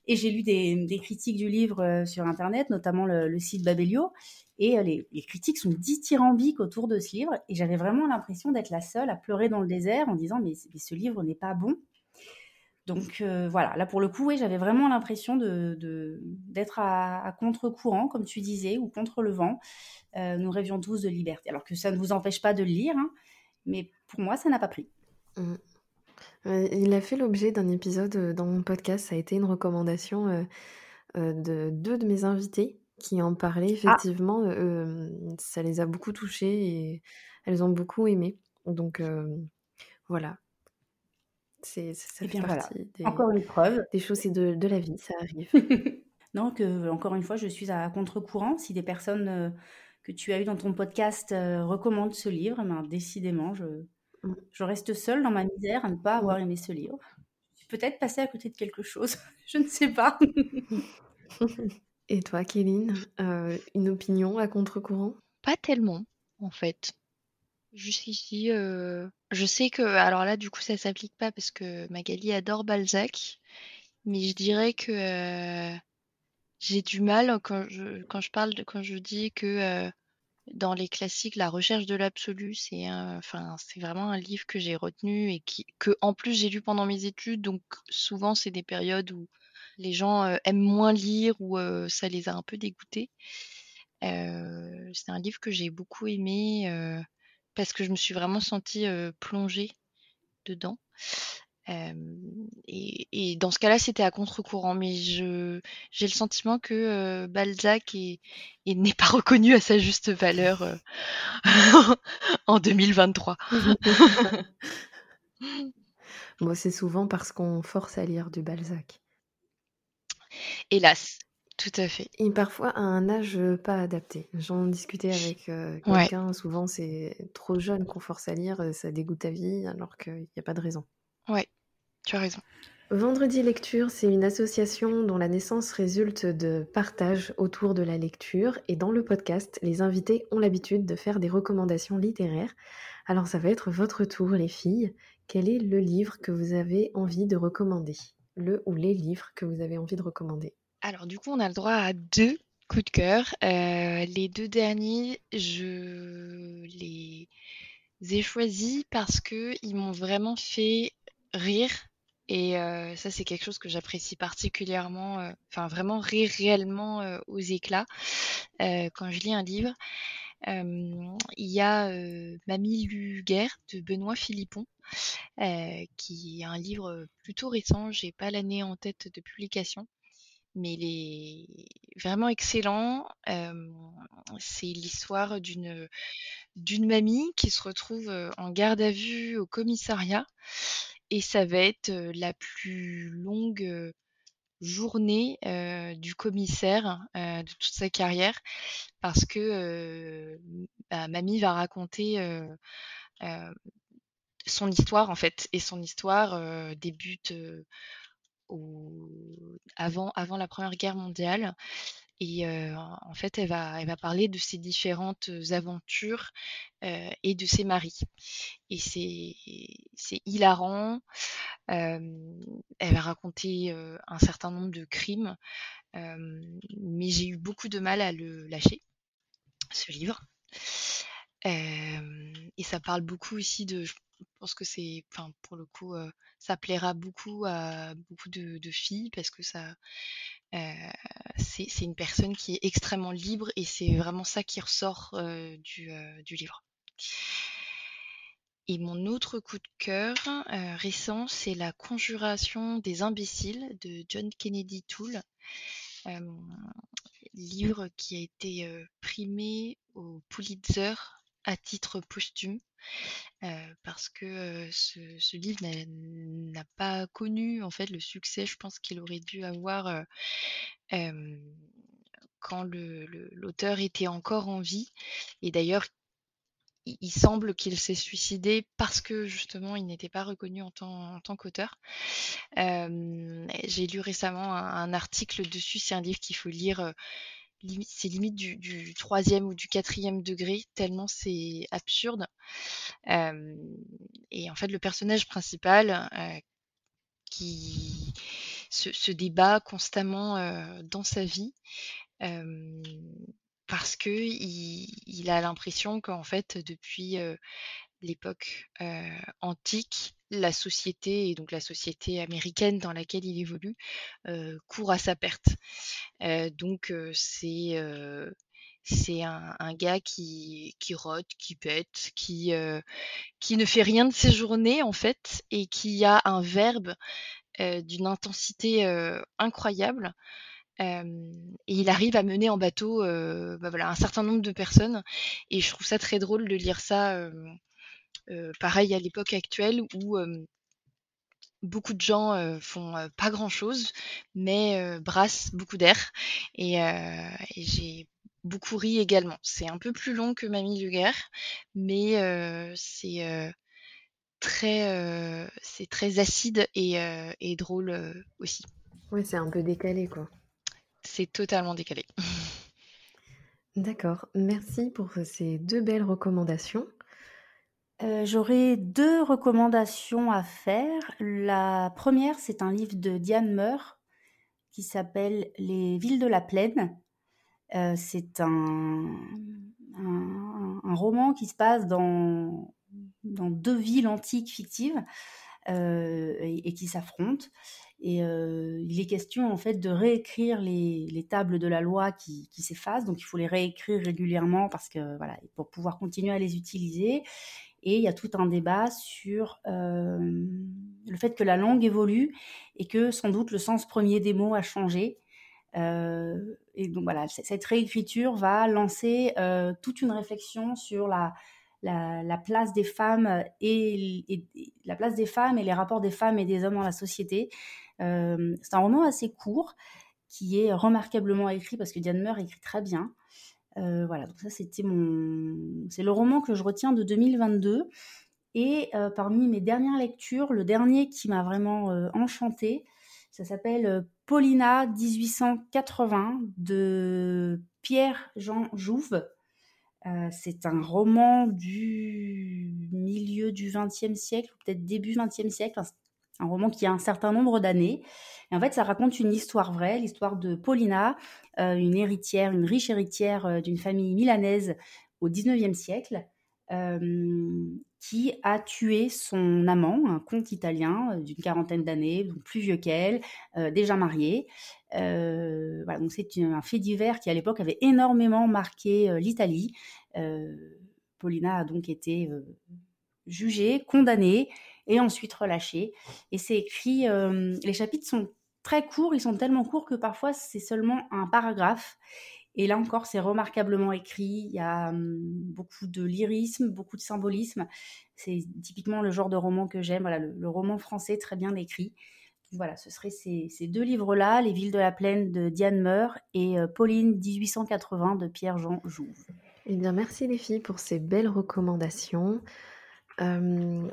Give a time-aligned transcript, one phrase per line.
[0.08, 4.12] Et j'ai lu des, critiques du livre euh, sur Internet, notamment le, site Babelio.
[4.58, 7.34] Et euh, les, critiques sont dithyrambiques autour de ce livre.
[7.50, 10.54] Et j'avais vraiment l'impression d'être la seule à pleurer dans le désert en disant mais,
[10.56, 11.76] ce livre n'est pas bon.
[12.88, 18.26] Donc euh, voilà, là pour le coup, oui, j'avais vraiment l'impression d'être à, contre-courant, comme
[18.26, 19.60] tu disais, ou contre le vent.
[20.16, 21.50] Nous rêvions tous de liberté.
[21.50, 23.12] Alors que ça ne vous empêche pas de le lire, hein,
[23.66, 24.90] mais pour moi, ça n'a pas pris.
[26.46, 29.08] Il a fait l'objet d'un épisode dans mon podcast.
[29.08, 30.48] Ça a été une recommandation
[31.16, 33.74] de deux de mes invités qui en parlaient, ah!
[33.74, 34.44] effectivement,
[35.40, 37.04] ça les a beaucoup touchées et
[37.46, 38.38] elles ont beaucoup aimé.
[38.66, 39.02] Donc
[40.08, 40.38] voilà.
[41.64, 43.84] C'est, ça fait partie des, encore une preuve.
[43.94, 45.50] des choses de, de la vie, ça arrive.
[46.34, 48.58] non, que, encore une fois, je suis à contre-courant.
[48.58, 49.56] Si des personnes
[50.04, 53.66] que tu as eues dans ton podcast recommandent ce livre, eh ben, décidément, je.
[54.52, 57.00] Je reste seule dans ma misère à ne pas avoir aimé ce livre.
[57.54, 60.20] Je suis peut-être passée à côté de quelque chose, je ne sais pas.
[62.10, 65.16] Et toi, Kéline, euh, une opinion à contre-courant?
[65.42, 66.06] Pas tellement,
[66.40, 66.92] en fait.
[67.74, 72.34] Jusqu'ici, euh, je sais que, alors là, du coup, ça s'applique pas parce que Magali
[72.34, 73.40] adore Balzac,
[74.04, 75.78] mais je dirais que euh,
[76.60, 79.90] j'ai du mal quand je, quand je parle, de, quand je dis que
[80.54, 84.76] dans les classiques, la recherche de l'absolu, c'est enfin, c'est vraiment un livre que j'ai
[84.76, 88.64] retenu et qui, que en plus j'ai lu pendant mes études, donc souvent c'est des
[88.64, 89.28] périodes où
[89.78, 91.58] les gens aiment moins lire ou
[91.90, 93.10] ça les a un peu dégoûtés.
[94.02, 96.70] c'est un livre que j'ai beaucoup aimé
[97.56, 98.86] parce que je me suis vraiment sentie
[99.20, 99.72] plongée
[100.46, 100.78] dedans.
[101.68, 107.96] Et, dans ce cas-là, c'était à contre-courant, mais je j'ai le sentiment que Balzac
[108.66, 110.78] n'est pas reconnu à sa juste valeur
[112.48, 113.38] en 2023.
[116.42, 119.02] Moi, c'est souvent parce qu'on force à lire du Balzac.
[120.72, 121.20] Hélas,
[121.58, 122.10] tout à fait.
[122.18, 124.30] Et parfois à un âge pas adapté.
[124.34, 125.46] J'en discutais avec
[125.84, 130.14] quelqu'un, souvent c'est trop jeune qu'on force à lire, ça dégoûte ta vie alors qu'il
[130.36, 130.86] n'y a pas de raison.
[131.28, 131.48] Ouais,
[132.06, 132.40] tu as raison.
[132.90, 138.60] Vendredi Lecture, c'est une association dont la naissance résulte de partage autour de la lecture
[138.68, 142.54] et dans le podcast, les invités ont l'habitude de faire des recommandations littéraires.
[143.06, 144.94] Alors ça va être votre tour les filles.
[145.28, 147.96] Quel est le livre que vous avez envie de recommander?
[148.36, 150.54] Le ou les livres que vous avez envie de recommander?
[150.82, 153.34] Alors du coup, on a le droit à deux coups de cœur.
[153.42, 157.30] Euh, les deux derniers, je les
[158.10, 160.92] ai choisis parce que ils m'ont vraiment fait
[161.34, 161.72] rire
[162.28, 162.54] Et
[162.96, 167.86] ça, c'est quelque chose que j'apprécie particulièrement, enfin vraiment rire réellement aux éclats
[168.60, 169.74] quand je lis un livre.
[170.48, 171.92] il y a
[172.48, 174.66] Mamie Luguerre de Benoît Philippon,
[175.98, 179.88] qui est un livre plutôt récent, j'ai pas l'année en tête de publication,
[180.56, 183.08] mais il est vraiment excellent.
[184.40, 185.88] c'est l'histoire d'une
[186.56, 190.26] d'une mamie qui se retrouve en garde à vue au commissariat
[191.12, 193.94] et ça va être la plus longue
[194.62, 195.38] journée
[195.98, 198.40] du commissaire de toute sa carrière
[199.02, 200.40] parce que
[200.90, 202.40] bah, mamie va raconter
[204.48, 207.34] son histoire en fait et son histoire débute
[209.76, 211.56] avant, avant la Première Guerre mondiale
[212.24, 216.30] et en fait, elle va, parler de ses différentes aventures
[216.84, 217.98] et de ses maris.
[218.70, 221.02] Et c'est hilarant.
[221.66, 222.04] elle
[222.80, 225.36] va raconter un certain nombre de crimes,
[225.96, 228.84] mais j'ai eu beaucoup de mal à le lâcher,
[229.72, 230.22] ce livre.
[231.44, 233.96] et ça parle beaucoup aussi de, je
[234.38, 235.96] pense que c'est, enfin, pour le coup,
[236.38, 239.74] ça plaira beaucoup à beaucoup de filles parce que ça,
[241.38, 245.18] c'est une personne qui est extrêmement libre et c'est vraiment ça qui ressort
[245.64, 245.92] du,
[246.26, 246.64] du, livre.
[248.68, 250.16] Et mon autre coup de cœur
[250.78, 255.22] récent, c'est La Conjuration des imbéciles de John Kennedy Toole.
[257.34, 260.94] livre qui a été primé au Pulitzer
[261.46, 262.60] à titre posthume
[263.84, 269.20] parce que ce, livre n'a pas connu en fait le succès, je pense qu'il aurait
[269.20, 270.06] dû avoir
[272.40, 274.92] quand l'auteur était encore en vie.
[275.42, 275.86] Et d'ailleurs,
[276.86, 281.20] il, semble qu'il s'est suicidé parce que justement il n'était pas reconnu en tant, en
[281.22, 281.80] tant qu'auteur.
[282.58, 286.94] J'ai lu récemment un, article dessus, c'est un livre qu'il faut lire
[287.88, 292.28] c'est limite du, troisième ou du quatrième degré, tellement c'est absurde.
[293.08, 296.10] et en fait, le personnage principal
[297.30, 298.14] qui
[298.70, 301.54] se, débat constamment dans sa vie
[303.68, 307.18] parce que il, a l'impression qu'en fait, depuis
[308.02, 308.70] l'époque
[309.42, 313.76] antique, la société, et donc la société américaine dans laquelle il évolue,
[314.68, 315.48] court à sa perte.
[316.58, 317.76] donc c'est
[318.84, 322.52] c'est un, gars qui, qui rote, qui pète, qui,
[323.40, 326.96] qui ne fait rien de ses journées en fait, et qui a un verbe
[327.60, 328.86] d'une intensité
[329.38, 330.14] incroyable.
[330.80, 331.04] et
[331.68, 335.04] il arrive à mener en bateau bah voilà, un certain nombre de personnes.
[335.50, 337.30] Et je trouve ça très drôle de lire ça
[338.60, 340.18] pareil à l'époque actuelle où
[341.64, 343.92] beaucoup de gens font pas grand chose,
[344.36, 346.12] mais brassent beaucoup d'air.
[346.56, 346.78] Et,
[347.56, 348.08] j'ai
[348.44, 349.38] beaucoup ri également.
[349.44, 351.30] C'est un peu plus long que Mamie Luguerre,
[351.76, 353.54] mais c'est
[354.40, 356.96] très, c'est très acide et,
[357.40, 358.64] et drôle aussi.
[359.12, 360.30] Oui, c'est un peu décalé, quoi.
[361.04, 362.06] C'est totalement décalé.
[363.76, 366.88] D'accord, merci pour ces deux belles recommandations.
[368.04, 371.02] Euh, j'aurais deux recommandations à faire.
[371.20, 374.00] La première, c'est un livre de Diane Meur
[374.72, 376.98] qui s'appelle Les villes de la plaine.
[377.76, 379.06] Euh, c'est un,
[380.84, 382.74] roman qui se passe dans,
[383.24, 385.02] deux villes antiques fictives
[385.70, 387.46] euh, et, qui s'affrontent.
[388.00, 392.50] Et il est question en fait de réécrire les, les tables de la loi qui,
[392.52, 393.06] qui s'effacent.
[393.06, 397.24] Donc il faut les réécrire régulièrement parce que voilà pour pouvoir continuer à les utiliser.
[397.84, 400.20] Et il y a tout un débat sur euh,
[401.08, 402.36] le fait que la langue évolue
[402.76, 405.18] et que sans doute le sens premier des mots a changé.
[405.78, 406.38] Euh,
[406.76, 411.34] et donc voilà, cette réécriture va lancer euh, toute une réflexion sur la,
[411.82, 414.46] la, place des femmes et,
[414.86, 417.50] la place des femmes et les rapports des femmes et des hommes dans la société.
[418.00, 419.76] c'est un roman assez court
[420.28, 423.14] qui est remarquablement écrit parce que Diane Meur écrit très bien.
[423.78, 425.88] Euh, voilà, donc ça c'était mon...
[425.90, 427.90] C'est le roman que je retiens de 2022.
[428.54, 432.84] Et euh, parmi mes dernières lectures, le dernier qui m'a vraiment euh, enchantée,
[433.32, 439.26] ça s'appelle Paulina 1880 de Pierre-Jean Jouve.
[440.32, 445.80] c'est un roman du milieu du XXe siècle, peut-être début XXe siècle,
[446.42, 448.02] un roman qui a un certain nombre d'années.
[448.52, 451.16] Et en fait, ça raconte une histoire vraie, l'histoire de Paulina,
[451.60, 454.76] euh, une héritière, une riche héritière euh, d'une famille milanaise
[455.22, 456.26] au XIXe siècle,
[458.00, 463.20] qui a tué son amant, un comte italien d'une quarantaine d'années, plus vieux qu'elle,
[463.74, 464.48] déjà marié.
[464.94, 469.76] donc c'est un fait divers qui à l'époque avait énormément marqué l'Italie.
[471.20, 472.30] Paulina a donc été
[473.28, 474.48] jugée, condamnée
[474.92, 475.94] et ensuite relâchée.
[476.32, 477.08] Et c'est écrit,
[477.64, 478.30] les chapitres sont
[478.62, 481.98] très courts, ils sont tellement courts que parfois c'est seulement un paragraphe.
[482.56, 484.46] Et là encore, c'est remarquablement écrit.
[484.50, 487.66] Il y a beaucoup de lyrisme, beaucoup de symbolisme.
[488.18, 490.02] C'est typiquement le genre de roman que j'aime.
[490.02, 491.94] Voilà, le, roman français très bien écrit.
[492.52, 496.58] voilà, ce seraient ces, deux livres-là, Les villes de la plaine de Diane Meur et
[496.76, 499.26] Pauline 1880 de Pierre-Jean Jouve.
[499.66, 502.42] Eh bien, merci les filles pour ces belles recommandations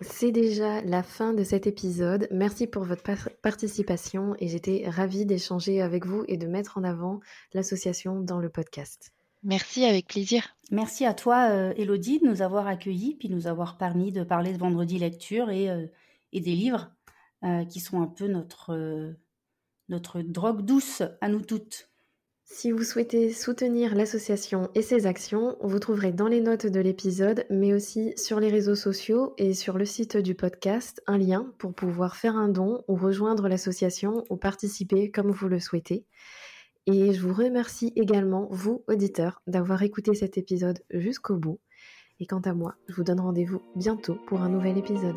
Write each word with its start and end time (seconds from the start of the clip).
c'est 0.00 0.32
déjà 0.32 0.80
la 0.82 1.02
fin 1.02 1.32
de 1.32 1.44
cet 1.44 1.66
épisode. 1.66 2.28
Merci 2.30 2.66
pour 2.66 2.84
votre 2.84 3.02
participation 3.42 4.34
et 4.38 4.48
j'étais 4.48 4.84
ravie 4.88 5.26
d'échanger 5.26 5.82
avec 5.82 6.06
vous 6.06 6.24
et 6.28 6.36
de 6.36 6.46
mettre 6.46 6.78
en 6.78 6.84
avant 6.84 7.20
l'association 7.52 8.20
dans 8.20 8.38
le 8.38 8.48
podcast. 8.48 9.12
Merci, 9.42 9.84
avec 9.84 10.08
plaisir. 10.08 10.56
Merci 10.70 11.04
à 11.04 11.14
toi, 11.14 11.50
euh, 11.50 11.72
Elodie, 11.76 12.18
de 12.18 12.26
nous 12.26 12.42
avoir 12.42 12.66
accueillis, 12.66 13.14
puis 13.14 13.28
nous 13.28 13.46
avoir 13.46 13.78
permis 13.78 14.10
de 14.10 14.24
parler 14.24 14.52
de 14.52 14.58
Vendredi 14.58 14.98
Lecture 14.98 15.50
et, 15.50 15.70
euh, 15.70 15.86
et 16.32 16.40
des 16.40 16.54
livres 16.54 16.90
euh, 17.44 17.64
qui 17.64 17.78
sont 17.80 18.02
un 18.02 18.08
peu 18.08 18.26
notre, 18.26 19.14
notre 19.88 20.22
drogue 20.22 20.62
douce 20.62 21.02
à 21.20 21.28
nous 21.28 21.40
toutes. 21.40 21.90
Si 22.50 22.72
vous 22.72 22.82
souhaitez 22.82 23.30
soutenir 23.30 23.94
l'association 23.94 24.70
et 24.74 24.80
ses 24.80 25.06
actions, 25.06 25.56
vous 25.60 25.78
trouverez 25.78 26.12
dans 26.12 26.28
les 26.28 26.40
notes 26.40 26.66
de 26.66 26.80
l'épisode, 26.80 27.44
mais 27.50 27.74
aussi 27.74 28.14
sur 28.16 28.40
les 28.40 28.48
réseaux 28.48 28.74
sociaux 28.74 29.34
et 29.36 29.52
sur 29.52 29.76
le 29.76 29.84
site 29.84 30.16
du 30.16 30.34
podcast, 30.34 31.02
un 31.06 31.18
lien 31.18 31.52
pour 31.58 31.74
pouvoir 31.74 32.16
faire 32.16 32.36
un 32.36 32.48
don 32.48 32.82
ou 32.88 32.96
rejoindre 32.96 33.48
l'association 33.48 34.24
ou 34.30 34.36
participer 34.36 35.10
comme 35.10 35.30
vous 35.30 35.46
le 35.46 35.60
souhaitez. 35.60 36.06
Et 36.86 37.12
je 37.12 37.20
vous 37.20 37.34
remercie 37.34 37.92
également, 37.96 38.48
vous, 38.50 38.82
auditeurs, 38.88 39.42
d'avoir 39.46 39.82
écouté 39.82 40.14
cet 40.14 40.38
épisode 40.38 40.80
jusqu'au 40.90 41.36
bout. 41.36 41.60
Et 42.18 42.26
quant 42.26 42.40
à 42.40 42.54
moi, 42.54 42.76
je 42.88 42.94
vous 42.94 43.04
donne 43.04 43.20
rendez-vous 43.20 43.60
bientôt 43.76 44.16
pour 44.26 44.40
un 44.40 44.48
nouvel 44.48 44.78
épisode. 44.78 45.16